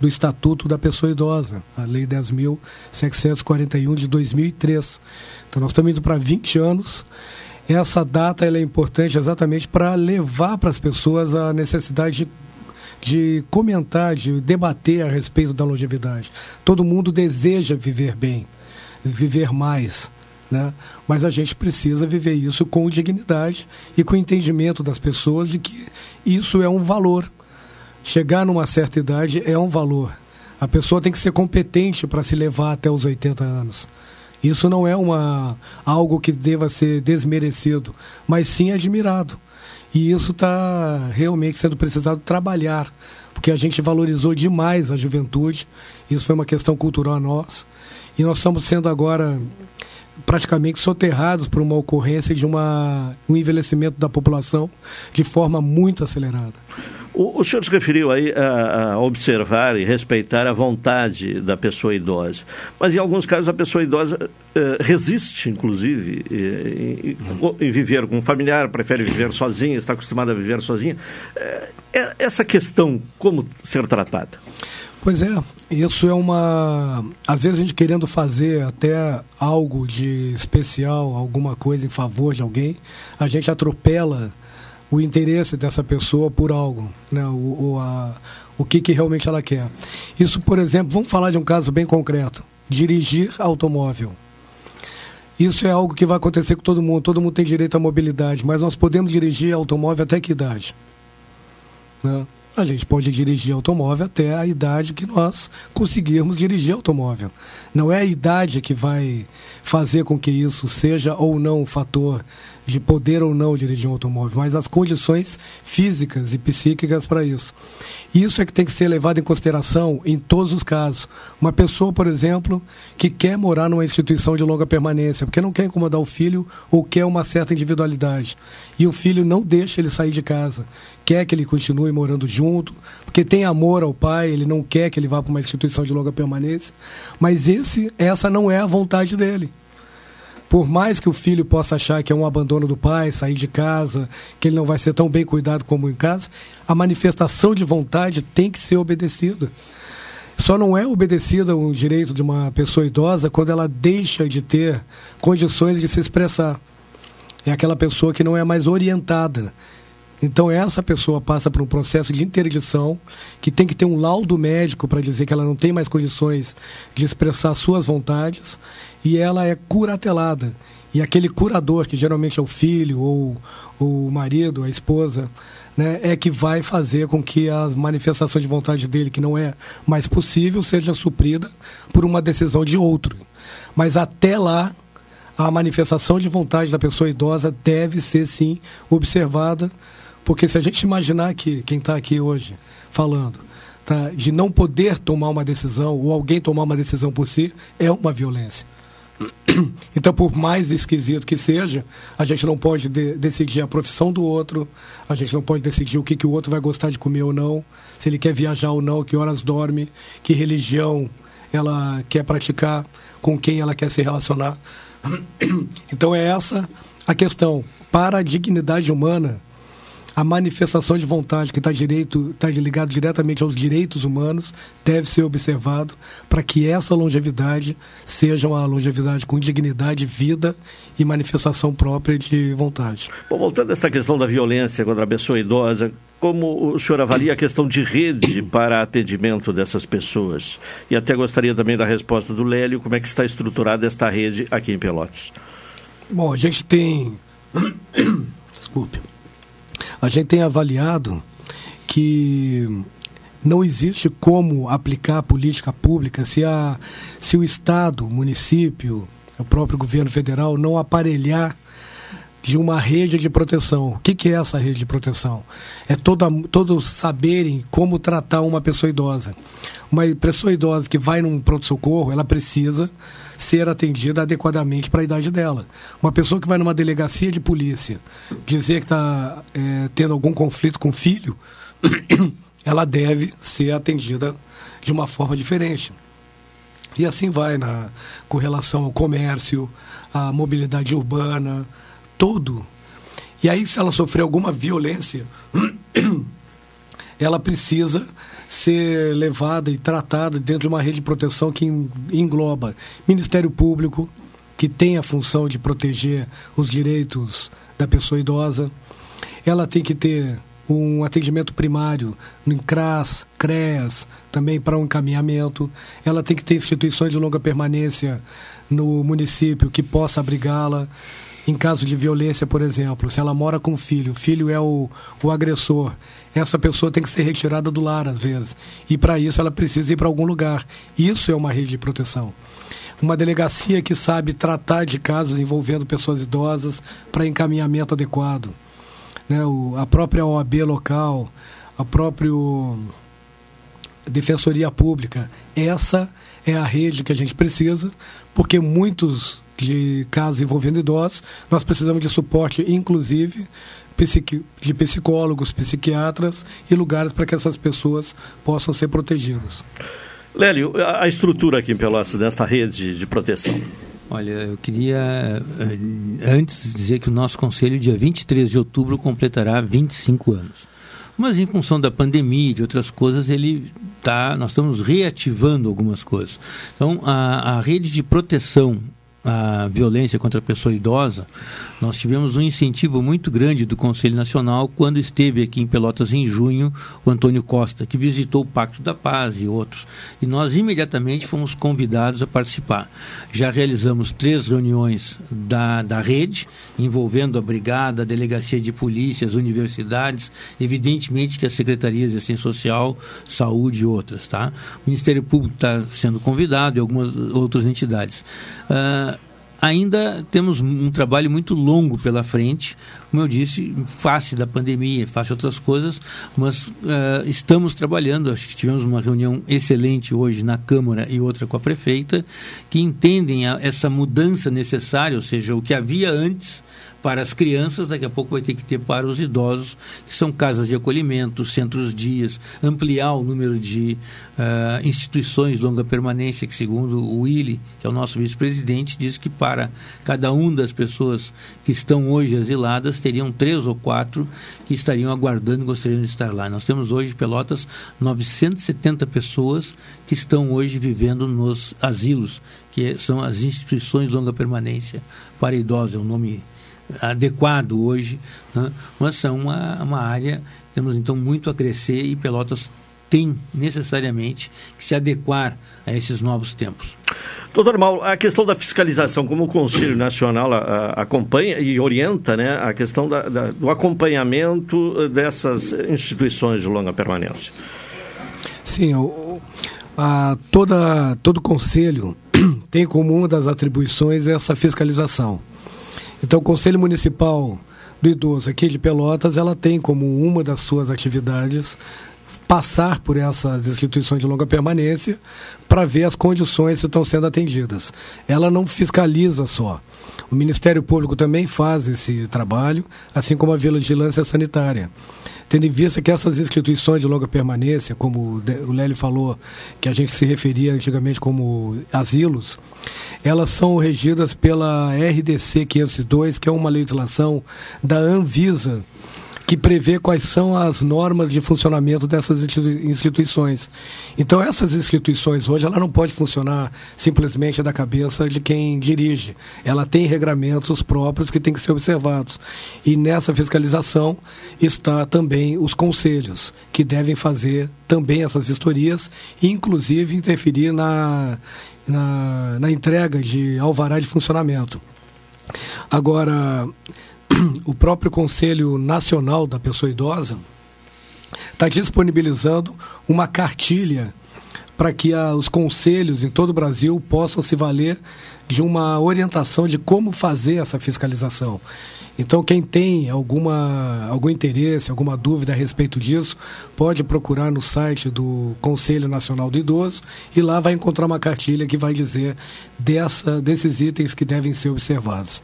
[0.00, 5.00] do Estatuto da Pessoa Idosa, a Lei 10.741 de 2003.
[5.48, 7.04] Então, nós estamos indo para 20 anos.
[7.68, 12.42] Essa data é importante exatamente para levar para as pessoas a necessidade de
[13.02, 16.30] de comentar, de debater a respeito da longevidade.
[16.64, 18.46] Todo mundo deseja viver bem,
[19.04, 20.08] viver mais.
[20.52, 20.70] Né?
[21.08, 23.66] Mas a gente precisa viver isso com dignidade
[23.96, 25.86] e com entendimento das pessoas de que
[26.26, 27.32] isso é um valor.
[28.04, 30.14] Chegar numa certa idade é um valor.
[30.60, 33.88] A pessoa tem que ser competente para se levar até os 80 anos.
[34.44, 35.56] Isso não é uma,
[35.86, 37.94] algo que deva ser desmerecido,
[38.28, 39.40] mas sim admirado.
[39.94, 42.92] E isso está realmente sendo precisado trabalhar,
[43.32, 45.66] porque a gente valorizou demais a juventude,
[46.10, 47.64] isso foi uma questão cultural nós,
[48.18, 49.40] e nós estamos sendo agora
[50.24, 54.70] praticamente soterrados por uma ocorrência de uma, um envelhecimento da população
[55.12, 56.54] de forma muito acelerada.
[57.14, 61.94] O, o senhor se referiu aí a, a, observar e respeitar a vontade da pessoa
[61.94, 62.44] idosa,
[62.80, 67.16] mas em alguns casos a pessoa idosa eh, resiste, inclusive, em,
[67.60, 70.96] em, viver com um familiar, prefere viver sozinha, está acostumada a viver sozinha.
[71.36, 74.38] Eh, é, essa questão, como ser tratada?
[75.02, 77.04] Pois é, isso é uma.
[77.26, 82.40] Às vezes a gente querendo fazer até algo de especial, alguma coisa em favor de
[82.40, 82.76] alguém,
[83.18, 84.32] a gente atropela
[84.88, 87.26] o interesse dessa pessoa por algo, né?
[87.26, 88.14] o, o, a,
[88.56, 89.66] o que, que realmente ela quer.
[90.20, 94.12] Isso, por exemplo, vamos falar de um caso bem concreto: dirigir automóvel.
[95.36, 97.02] Isso é algo que vai acontecer com todo mundo.
[97.02, 100.76] Todo mundo tem direito à mobilidade, mas nós podemos dirigir automóvel até que idade?
[102.04, 102.24] Né?
[102.54, 107.30] A gente pode dirigir automóvel até a idade que nós conseguirmos dirigir automóvel.
[107.74, 109.24] Não é a idade que vai
[109.62, 112.22] fazer com que isso seja ou não um fator
[112.66, 117.54] de poder ou não dirigir um automóvel, mas as condições físicas e psíquicas para isso.
[118.14, 121.08] Isso é que tem que ser levado em consideração em todos os casos.
[121.40, 122.62] Uma pessoa, por exemplo,
[122.98, 126.84] que quer morar numa instituição de longa permanência, porque não quer incomodar o filho ou
[126.84, 128.36] quer uma certa individualidade,
[128.78, 130.66] e o filho não deixa ele sair de casa,
[131.12, 132.72] quer que ele continue morando junto,
[133.04, 135.92] porque tem amor ao pai, ele não quer que ele vá para uma instituição de
[135.92, 136.74] longa permanência,
[137.20, 139.50] mas esse, essa não é a vontade dele
[140.48, 143.48] por mais que o filho possa achar que é um abandono do pai, sair de
[143.48, 144.06] casa,
[144.38, 146.28] que ele não vai ser tão bem cuidado como em casa,
[146.68, 149.50] a manifestação de vontade tem que ser obedecida.
[150.36, 154.84] Só não é obedecida o direito de uma pessoa idosa quando ela deixa de ter
[155.22, 156.60] condições de se expressar.
[157.46, 159.54] É aquela pessoa que não é mais orientada.
[160.22, 162.98] Então essa pessoa passa por um processo de interdição,
[163.40, 166.56] que tem que ter um laudo médico para dizer que ela não tem mais condições
[166.94, 168.58] de expressar suas vontades,
[169.04, 170.54] e ela é curatelada.
[170.94, 173.36] E aquele curador, que geralmente é o filho ou,
[173.80, 175.28] o marido, a esposa,
[175.76, 179.54] né, é que vai fazer com que a manifestação de vontade dele, que não é
[179.86, 181.50] mais possível, seja suprida
[181.92, 183.16] por uma decisão de outro.
[183.74, 184.72] Mas até lá,
[185.36, 189.70] a manifestação de vontade da pessoa idosa deve ser sim observada,
[190.24, 192.56] porque se a gente imaginar que quem está aqui hoje
[192.90, 193.38] falando
[193.84, 197.90] tá, de não poder tomar uma decisão ou alguém tomar uma decisão por si, é
[197.90, 198.66] uma violência.
[199.94, 201.84] Então, por mais esquisito que seja,
[202.18, 204.66] a gente não pode de decidir a profissão do outro,
[205.06, 207.32] a gente não pode decidir o que, que o outro vai gostar de comer ou
[207.32, 207.62] não,
[207.98, 209.90] se ele quer viajar ou não, que horas dorme,
[210.22, 211.10] que religião
[211.52, 212.86] ela quer praticar,
[213.20, 214.56] com quem ela quer se relacionar.
[215.92, 216.66] Então, é essa
[217.06, 217.62] a questão.
[217.90, 219.38] Para a dignidade humana,
[220.14, 224.52] a manifestação de vontade que está direito tá ligado diretamente aos direitos humanos
[224.84, 225.94] deve ser observado
[226.28, 230.54] para que essa longevidade seja uma longevidade com dignidade, vida
[230.98, 233.10] e manifestação própria de vontade.
[233.28, 237.32] Bom, voltando a esta questão da violência contra a pessoa idosa, como o senhor avalia
[237.32, 240.58] a questão de rede para atendimento dessas pessoas?
[240.90, 244.46] E até gostaria também da resposta do Lélio, como é que está estruturada esta rede
[244.50, 245.32] aqui em Pelotas?
[246.10, 247.18] Bom, a gente tem.
[248.52, 249.11] Desculpe
[250.02, 251.22] a gente tem avaliado
[251.86, 252.84] que
[253.44, 256.76] não existe como aplicar a política pública se, a,
[257.20, 259.06] se o Estado, o município,
[259.38, 261.56] o próprio governo federal não aparelhar
[262.42, 263.90] de uma rede de proteção.
[263.90, 265.44] O que, que é essa rede de proteção?
[265.88, 269.36] É toda, todos saberem como tratar uma pessoa idosa.
[269.90, 272.90] Uma pessoa idosa que vai num pronto-socorro, ela precisa
[273.42, 275.66] ser atendida adequadamente para a idade dela.
[276.02, 278.00] Uma pessoa que vai numa delegacia de polícia
[278.46, 281.36] dizer que está é, tendo algum conflito com o filho,
[282.64, 284.34] ela deve ser atendida
[284.80, 285.92] de uma forma diferente.
[286.96, 287.88] E assim vai na,
[288.28, 289.68] com relação ao comércio,
[290.12, 291.66] à mobilidade urbana,
[292.18, 292.64] todo.
[293.42, 295.26] E aí, se ela sofrer alguma violência,
[297.18, 298.06] ela precisa
[298.52, 302.76] ser levada e tratada dentro de uma rede de proteção que engloba
[303.08, 304.06] Ministério Público,
[304.58, 308.70] que tem a função de proteger os direitos da pessoa idosa.
[309.46, 310.38] Ela tem que ter
[310.68, 312.14] um atendimento primário
[312.44, 315.70] no CRAS, CREAS, também para um encaminhamento.
[316.04, 318.20] Ela tem que ter instituições de longa permanência
[318.68, 320.86] no município que possa abrigá-la
[321.46, 324.60] em caso de violência, por exemplo, se ela mora com o filho, o filho é
[324.60, 324.88] o,
[325.22, 325.92] o agressor,
[326.34, 328.56] essa pessoa tem que ser retirada do lar, às vezes.
[328.88, 330.64] E para isso ela precisa ir para algum lugar.
[330.96, 332.32] Isso é uma rede de proteção.
[333.00, 338.50] Uma delegacia que sabe tratar de casos envolvendo pessoas idosas para encaminhamento adequado.
[339.28, 339.44] Né?
[339.44, 341.28] O, a própria OAB local,
[341.76, 342.30] a própria
[344.06, 345.28] Defensoria Pública.
[345.56, 346.08] Essa
[346.46, 347.90] é a rede que a gente precisa,
[348.32, 353.46] porque muitos de casos envolvendo idosos, nós precisamos de suporte, inclusive
[354.60, 358.14] de psicólogos, psiquiatras e lugares para que essas pessoas
[358.44, 359.64] possam ser protegidas.
[360.34, 363.60] Lélio, a estrutura aqui em Pelotas desta rede de proteção.
[364.10, 369.60] Olha, eu queria eh, antes dizer que o nosso conselho, dia 23 de outubro, completará
[369.60, 370.72] 25 anos.
[371.16, 373.70] Mas em função da pandemia e de outras coisas, ele
[374.02, 376.38] tá, nós estamos reativando algumas coisas.
[376.74, 378.82] Então, a, a rede de proteção
[379.24, 381.26] a violência contra a pessoa idosa,
[381.80, 386.26] nós tivemos um incentivo muito grande do Conselho Nacional quando esteve aqui em Pelotas em
[386.26, 386.72] junho
[387.04, 389.86] o Antônio Costa, que visitou o Pacto da Paz e outros.
[390.20, 392.90] E nós imediatamente fomos convidados a participar.
[393.32, 399.34] Já realizamos três reuniões da, da rede, envolvendo a Brigada, a Delegacia de Polícia, as
[399.34, 400.30] universidades,
[400.60, 404.26] evidentemente que as secretarias de Assistência Social, Saúde e outras.
[404.26, 404.52] Tá?
[404.78, 408.24] O Ministério Público está sendo convidado e algumas outras entidades.
[408.68, 409.11] Uh,
[409.62, 412.76] ainda temos um trabalho muito longo pela frente,
[413.12, 416.00] como eu disse, face da pandemia, face outras coisas,
[416.36, 416.72] mas uh,
[417.26, 418.32] estamos trabalhando.
[418.32, 422.24] Acho que tivemos uma reunião excelente hoje na Câmara e outra com a prefeita,
[422.68, 426.60] que entendem a, essa mudança necessária, ou seja, o que havia antes
[427.02, 429.76] para as crianças, daqui a pouco vai ter que ter para os idosos,
[430.08, 433.98] que são casas de acolhimento, centros dias, ampliar o número de
[434.38, 439.18] uh, instituições de longa permanência, que segundo o Willi, que é o nosso vice-presidente, diz
[439.18, 439.70] que para
[440.04, 441.34] cada uma das pessoas
[441.64, 444.28] que estão hoje asiladas, teriam três ou quatro
[444.66, 446.48] que estariam aguardando e gostariam de estar lá.
[446.48, 447.66] Nós temos hoje, Pelotas,
[448.00, 449.74] 970 pessoas
[450.06, 455.02] que estão hoje vivendo nos asilos, que são as instituições de longa permanência
[455.40, 456.40] para idosos, é o nome
[457.00, 458.18] adequado hoje,
[458.54, 458.72] né?
[458.98, 460.42] mas são uma, uma área,
[460.74, 462.68] temos então muito a crescer e Pelotas
[463.08, 466.96] tem necessariamente que se adequar a esses novos tempos.
[467.52, 472.34] Doutor Mauro, a questão da fiscalização, como o Conselho Nacional a, a, acompanha e orienta
[472.38, 477.52] né, a questão da, da, do acompanhamento dessas instituições de longa permanência.
[478.64, 479.42] Sim, o,
[479.94, 482.16] a, toda, todo Conselho
[482.70, 485.38] tem como uma das atribuições essa fiscalização.
[486.22, 487.58] Então, o Conselho Municipal
[488.00, 491.76] do Idoso aqui de Pelotas, ela tem como uma das suas atividades
[492.46, 495.18] passar por essas instituições de longa permanência
[495.68, 497.92] para ver as condições que estão sendo atendidas.
[498.28, 499.80] Ela não fiscaliza só.
[500.32, 504.88] O Ministério Público também faz esse trabalho, assim como a vigilância sanitária.
[505.46, 509.38] Tendo em vista que essas instituições de longa permanência, como o Lélio falou,
[509.78, 512.58] que a gente se referia antigamente como asilos,
[513.22, 517.44] elas são regidas pela RDC 502, que é uma legislação
[517.84, 518.82] da Anvisa,
[519.52, 523.68] que prevê quais são as normas de funcionamento dessas instituições.
[524.16, 529.36] Então, essas instituições hoje, ela não pode funcionar simplesmente da cabeça de quem dirige.
[529.62, 532.40] Ela tem regramentos próprios que têm que ser observados.
[532.82, 534.16] E nessa fiscalização
[534.58, 539.10] está também os conselhos, que devem fazer também essas vistorias
[539.42, 541.36] e, inclusive, interferir na,
[541.86, 544.80] na, na entrega de alvará de funcionamento.
[545.90, 546.66] Agora,
[547.64, 550.36] o próprio Conselho Nacional da Pessoa Idosa
[551.52, 552.74] está disponibilizando
[553.08, 554.12] uma cartilha
[554.76, 557.98] para que a, os conselhos em todo o Brasil possam se valer
[558.48, 561.60] de uma orientação de como fazer essa fiscalização.
[562.18, 566.36] Então, quem tem alguma, algum interesse, alguma dúvida a respeito disso,
[566.76, 570.02] pode procurar no site do Conselho Nacional do Idoso
[570.36, 572.36] e lá vai encontrar uma cartilha que vai dizer
[572.78, 575.42] dessa, desses itens que devem ser observados.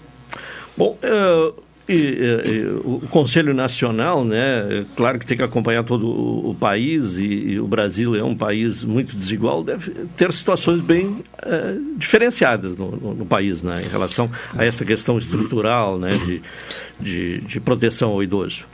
[0.76, 6.06] Bom, uh e, e, e, o Conselho Nacional, né, claro que tem que acompanhar todo
[6.06, 10.81] o, o país e, e, o Brasil é um país muito desigual, deve ter situações
[10.81, 16.10] bem é, diferenciadas no, no, no, país, né, em relação a esta questão estrutural, né,
[16.10, 16.43] de,
[17.01, 18.66] de, de proteção ao idoso.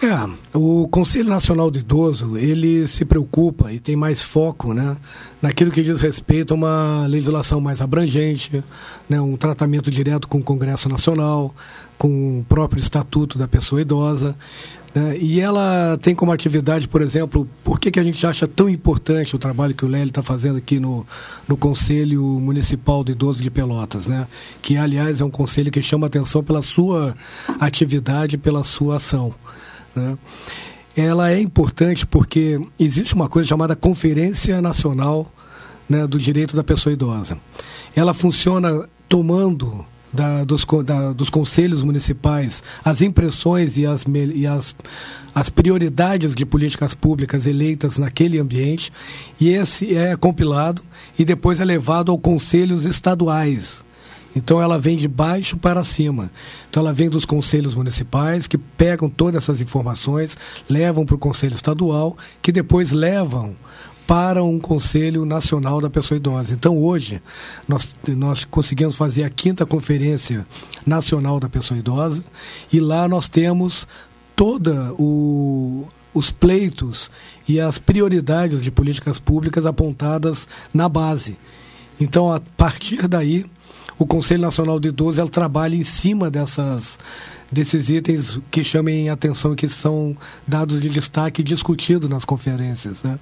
[0.00, 4.96] É, o Conselho Nacional do Idoso, ele se preocupa e tem mais foco, né,
[5.42, 8.62] naquilo que diz respeito a uma legislação mais abrangente,
[9.08, 11.52] né, um tratamento direto com o Congresso Nacional,
[11.98, 14.36] com o próprio estatuto da pessoa idosa.
[14.94, 15.18] Né?
[15.18, 19.34] E ela tem como atividade, por exemplo, por que, que a gente acha tão importante
[19.34, 21.04] o trabalho que o Lélio está fazendo aqui no,
[21.46, 24.26] no Conselho Municipal do Idoso de Pelotas, né?
[24.62, 27.14] que aliás é um conselho que chama atenção pela sua
[27.60, 29.34] atividade, pela sua ação.
[29.94, 30.16] Né?
[30.96, 35.30] Ela é importante porque existe uma coisa chamada Conferência Nacional
[35.88, 37.38] né, do Direito da Pessoa Idosa.
[37.94, 39.84] Ela funciona tomando
[40.18, 44.04] da, dos, da, dos conselhos municipais as impressões e, as,
[44.34, 44.74] e as,
[45.32, 48.92] as prioridades de políticas públicas eleitas naquele ambiente,
[49.40, 50.82] e esse é compilado
[51.16, 53.84] e depois é levado aos conselhos estaduais.
[54.34, 56.30] Então ela vem de baixo para cima.
[56.68, 60.36] Então ela vem dos conselhos municipais que pegam todas essas informações,
[60.68, 63.54] levam para o conselho estadual, que depois levam
[64.08, 66.54] para um Conselho Nacional da Pessoa Idosa.
[66.54, 67.20] Então, hoje,
[67.68, 70.46] nós, nós conseguimos fazer a quinta Conferência
[70.86, 72.24] Nacional da Pessoa Idosa
[72.72, 73.86] e lá nós temos
[74.34, 77.10] toda o, os pleitos
[77.46, 81.36] e as prioridades de políticas públicas apontadas na base.
[82.00, 83.44] Então, a partir daí,
[83.98, 86.98] o Conselho Nacional de Idoso ela trabalha em cima dessas,
[87.50, 90.16] desses itens que chamem atenção e que são
[90.46, 93.02] dados de destaque e discutidos nas conferências.
[93.02, 93.18] Né?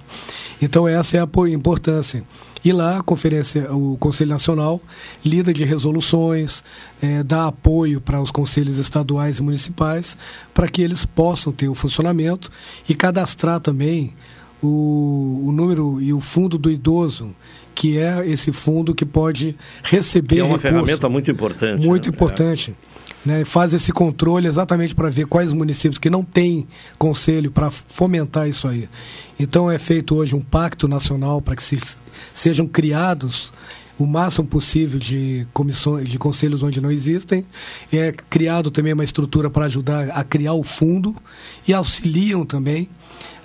[0.61, 2.23] Então, essa é a importância.
[2.63, 4.81] E lá, a conferência, o Conselho Nacional
[5.23, 6.63] lida de resoluções,
[7.01, 10.17] é, dá apoio para os conselhos estaduais e municipais
[10.53, 12.51] para que eles possam ter o funcionamento
[12.89, 14.13] e cadastrar também
[14.61, 17.33] o, o número e o fundo do idoso
[17.73, 20.35] que é esse fundo que pode receber.
[20.35, 20.73] Que é uma recurso.
[20.73, 21.85] ferramenta muito importante.
[21.85, 22.15] Muito né?
[22.15, 22.75] importante.
[22.93, 22.96] É.
[23.27, 23.43] Né?
[23.43, 26.65] Faz esse controle exatamente para ver quais municípios que não têm
[26.97, 28.87] conselho para fomentar isso aí.
[29.37, 31.77] Então é feito hoje um pacto nacional para que se,
[32.33, 33.51] sejam criados
[33.99, 37.45] o máximo possível de comissões, de conselhos onde não existem.
[37.91, 41.13] É criado também uma estrutura para ajudar a criar o fundo
[41.67, 42.87] e auxiliam também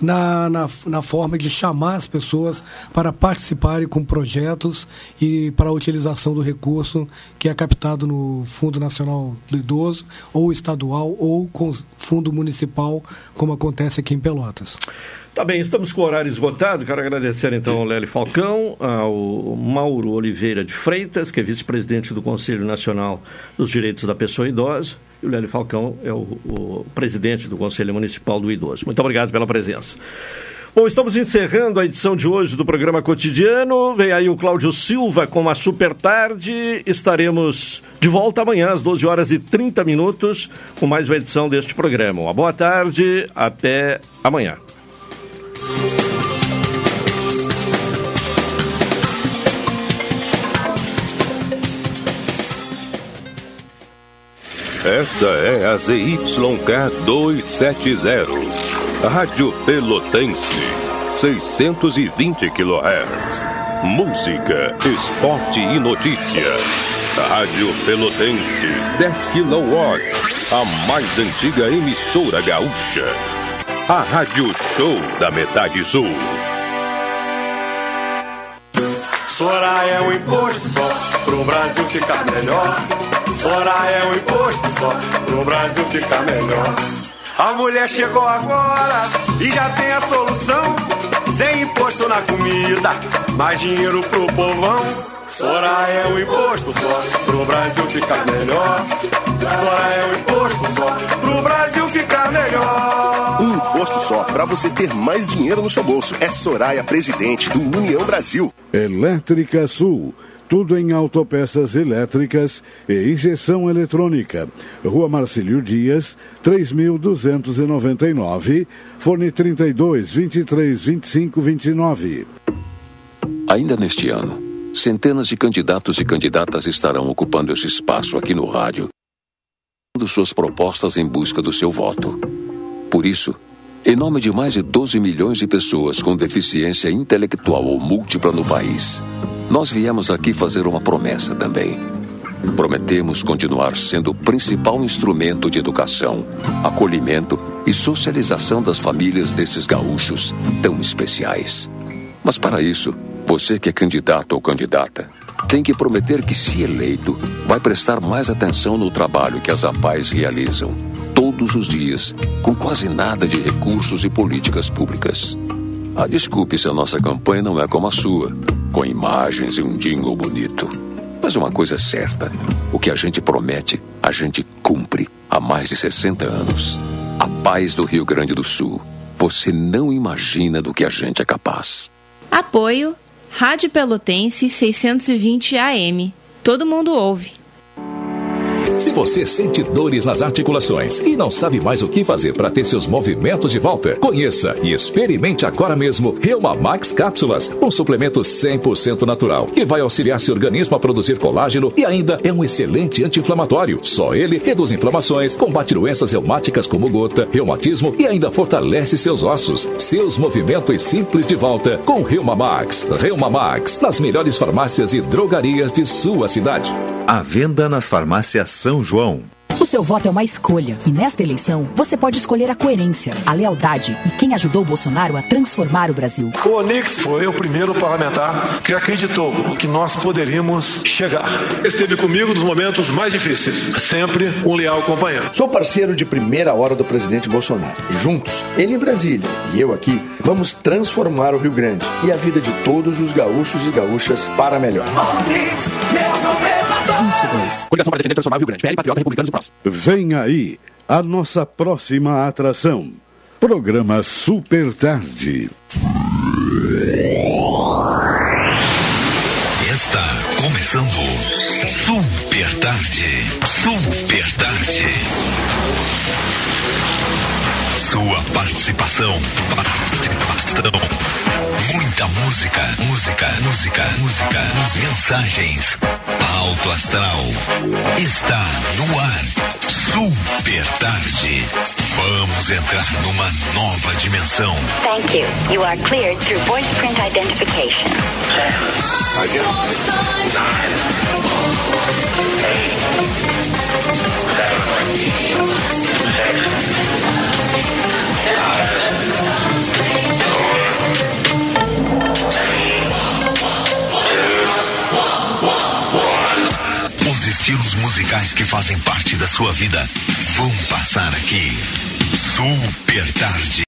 [0.03, 2.62] na, na, na, forma de chamar as pessoas
[2.93, 4.87] para participarem com projetos
[5.20, 7.09] e para a utilização do recurso
[7.39, 13.03] que é captado no Fundo Nacional do Idoso, ou estadual, ou com fundo municipal,
[13.35, 14.79] como acontece aqui em Pelotas.
[15.35, 16.85] Tá bem, estamos com o horário esgotado.
[16.85, 22.20] Quero agradecer então ao Lélio Falcão, ao Mauro Oliveira de Freitas, que é vice-presidente do
[22.20, 23.23] Conselho Nacional
[23.57, 27.94] dos Direitos da Pessoa Idosa e o Lélio Falcão é o, o presidente do Conselho
[27.94, 28.85] Municipal do Idoso.
[28.86, 29.97] Muito obrigado pela presença.
[30.74, 33.94] Bom, estamos encerrando a edição de hoje do programa cotidiano.
[33.94, 36.82] Vem aí o Cláudio Silva com a super tarde.
[36.86, 40.49] Estaremos de volta amanhã às 12 horas e 30 minutos
[40.81, 42.23] com mais uma edição deste programa.
[42.23, 44.57] Uma boa tarde, até amanhã.
[54.84, 58.26] Esta é a ZYK 270,
[59.09, 60.60] Rádio Pelotense,
[61.14, 63.44] 620 kHz.
[63.84, 66.56] Música, esporte e notícia.
[67.28, 70.00] Rádio Pelotense, 10 kW,
[70.50, 73.06] a mais antiga emissora gaúcha.
[73.88, 76.09] A Rádio Show da Metade Sul.
[79.28, 80.90] Soraya é um imposto só,
[81.24, 83.11] pro Brasil ficar melhor.
[83.43, 84.90] Fora é um imposto só,
[85.27, 86.74] pro Brasil ficar melhor.
[87.36, 89.09] A mulher chegou agora
[89.40, 90.77] e já tem a solução.
[91.36, 92.90] Sem imposto na comida,
[93.36, 94.81] mais dinheiro pro povão.
[95.28, 98.86] Sora é um imposto só, pro Brasil ficar melhor.
[99.40, 103.43] Sora é um imposto só, pro Brasil ficar melhor.
[103.43, 106.14] Um imposto só, para você ter mais dinheiro no seu bolso.
[106.20, 108.55] É Soraya, presidente do União Brasil.
[108.73, 110.14] Elétrica Sul
[110.53, 114.47] Tudo em autopeças elétricas e injeção eletrônica.
[114.85, 118.69] Rua Marcílio Dias, 3299,
[118.99, 122.27] fone 32 23 25 29.
[123.49, 124.43] Ainda neste ano,
[124.74, 128.91] centenas de candidatos e candidatas estarão ocupando esse espaço aqui no rádio,
[130.07, 132.20] suas propostas em busca do seu voto.
[132.91, 133.35] Por isso,
[133.87, 138.45] em nome de mais de 12 milhões de pessoas com deficiência intelectual ou múltipla no
[138.45, 139.03] país,
[139.53, 141.79] nós viemos aqui fazer uma promessa também.
[142.57, 146.27] Prometemos continuar sendo o principal instrumento de educação,
[146.65, 151.70] acolhimento e socialização das famílias desses gaúchos tão especiais.
[152.24, 152.95] Mas para isso,
[153.27, 155.11] você que é candidato ou candidata,
[155.47, 157.12] tem que prometer que, se eleito,
[157.47, 160.74] vai prestar mais atenção no trabalho que as APAES realizam
[161.15, 165.37] todos os dias, com quase nada de recursos e políticas públicas.
[165.95, 168.33] Ah, desculpe se a nossa campanha não é como a sua,
[168.73, 170.69] com imagens e um jingle bonito.
[171.23, 172.32] Mas uma coisa é certa:
[172.73, 176.78] o que a gente promete, a gente cumpre há mais de 60 anos.
[177.19, 178.81] A paz do Rio Grande do Sul.
[179.16, 181.90] Você não imagina do que a gente é capaz.
[182.28, 182.97] Apoio
[183.31, 186.12] Rádio Pelotense 620 AM.
[186.43, 187.41] Todo mundo ouve.
[188.82, 192.64] Se você sente dores nas articulações e não sabe mais o que fazer para ter
[192.64, 199.02] seus movimentos de volta, conheça e experimente agora mesmo Reuma Max Cápsulas, um suplemento 100%
[199.02, 203.78] natural que vai auxiliar seu organismo a produzir colágeno e ainda é um excelente anti-inflamatório.
[203.82, 209.68] Só ele reduz inflamações, combate doenças reumáticas como gota, reumatismo e ainda fortalece seus ossos.
[209.78, 212.84] Seus movimentos simples de volta com Reuma Max.
[212.98, 216.72] Reuma Max, nas melhores farmácias e drogarias de sua cidade.
[217.06, 219.24] À venda nas farmácias São João.
[219.61, 220.77] O seu voto é uma escolha.
[220.86, 225.23] E nesta eleição, você pode escolher a coerência, a lealdade e quem ajudou Bolsonaro a
[225.23, 226.32] transformar o Brasil.
[226.44, 231.28] O Onix foi o primeiro parlamentar que acreditou que nós poderíamos chegar.
[231.65, 233.82] Esteve comigo nos momentos mais difíceis.
[233.82, 235.31] Sempre um leal companheiro.
[235.32, 237.77] Sou parceiro de primeira hora do presidente Bolsonaro.
[237.90, 242.16] E juntos, ele em Brasília e eu aqui, vamos transformar o Rio Grande e a
[242.16, 244.86] vida de todos os gaúchos e gaúchas para melhor.
[244.89, 246.61] Onix, meu governador!
[246.86, 247.66] 22.
[247.68, 248.62] Coligação para defender e transformar o Rio Grande.
[248.62, 249.52] PL, Patriota, Republicanos e Prós.
[249.64, 252.92] Vem aí a nossa próxima atração.
[253.40, 255.50] Programa Super Tarde.
[259.68, 260.09] Está
[260.40, 260.90] começando
[261.66, 263.06] Super Tarde.
[263.46, 265.22] Super Tarde.
[267.93, 269.14] Sua participação.
[269.55, 270.81] Participação.
[271.74, 274.40] Muita música, música, música, música,
[274.82, 275.77] mensagens.
[276.39, 277.20] Alto Astral.
[277.98, 278.47] Está
[278.78, 279.24] no ar.
[279.93, 281.44] Super Tarde.
[281.97, 284.56] Vamos entrar numa nova dimensão.
[284.82, 285.27] Thank you.
[285.52, 287.89] You are cleared through voice print identification.
[307.10, 309.86] Os estilos musicais que fazem parte da sua vida
[310.36, 311.56] vão passar aqui.
[312.34, 313.52] Super Tarde.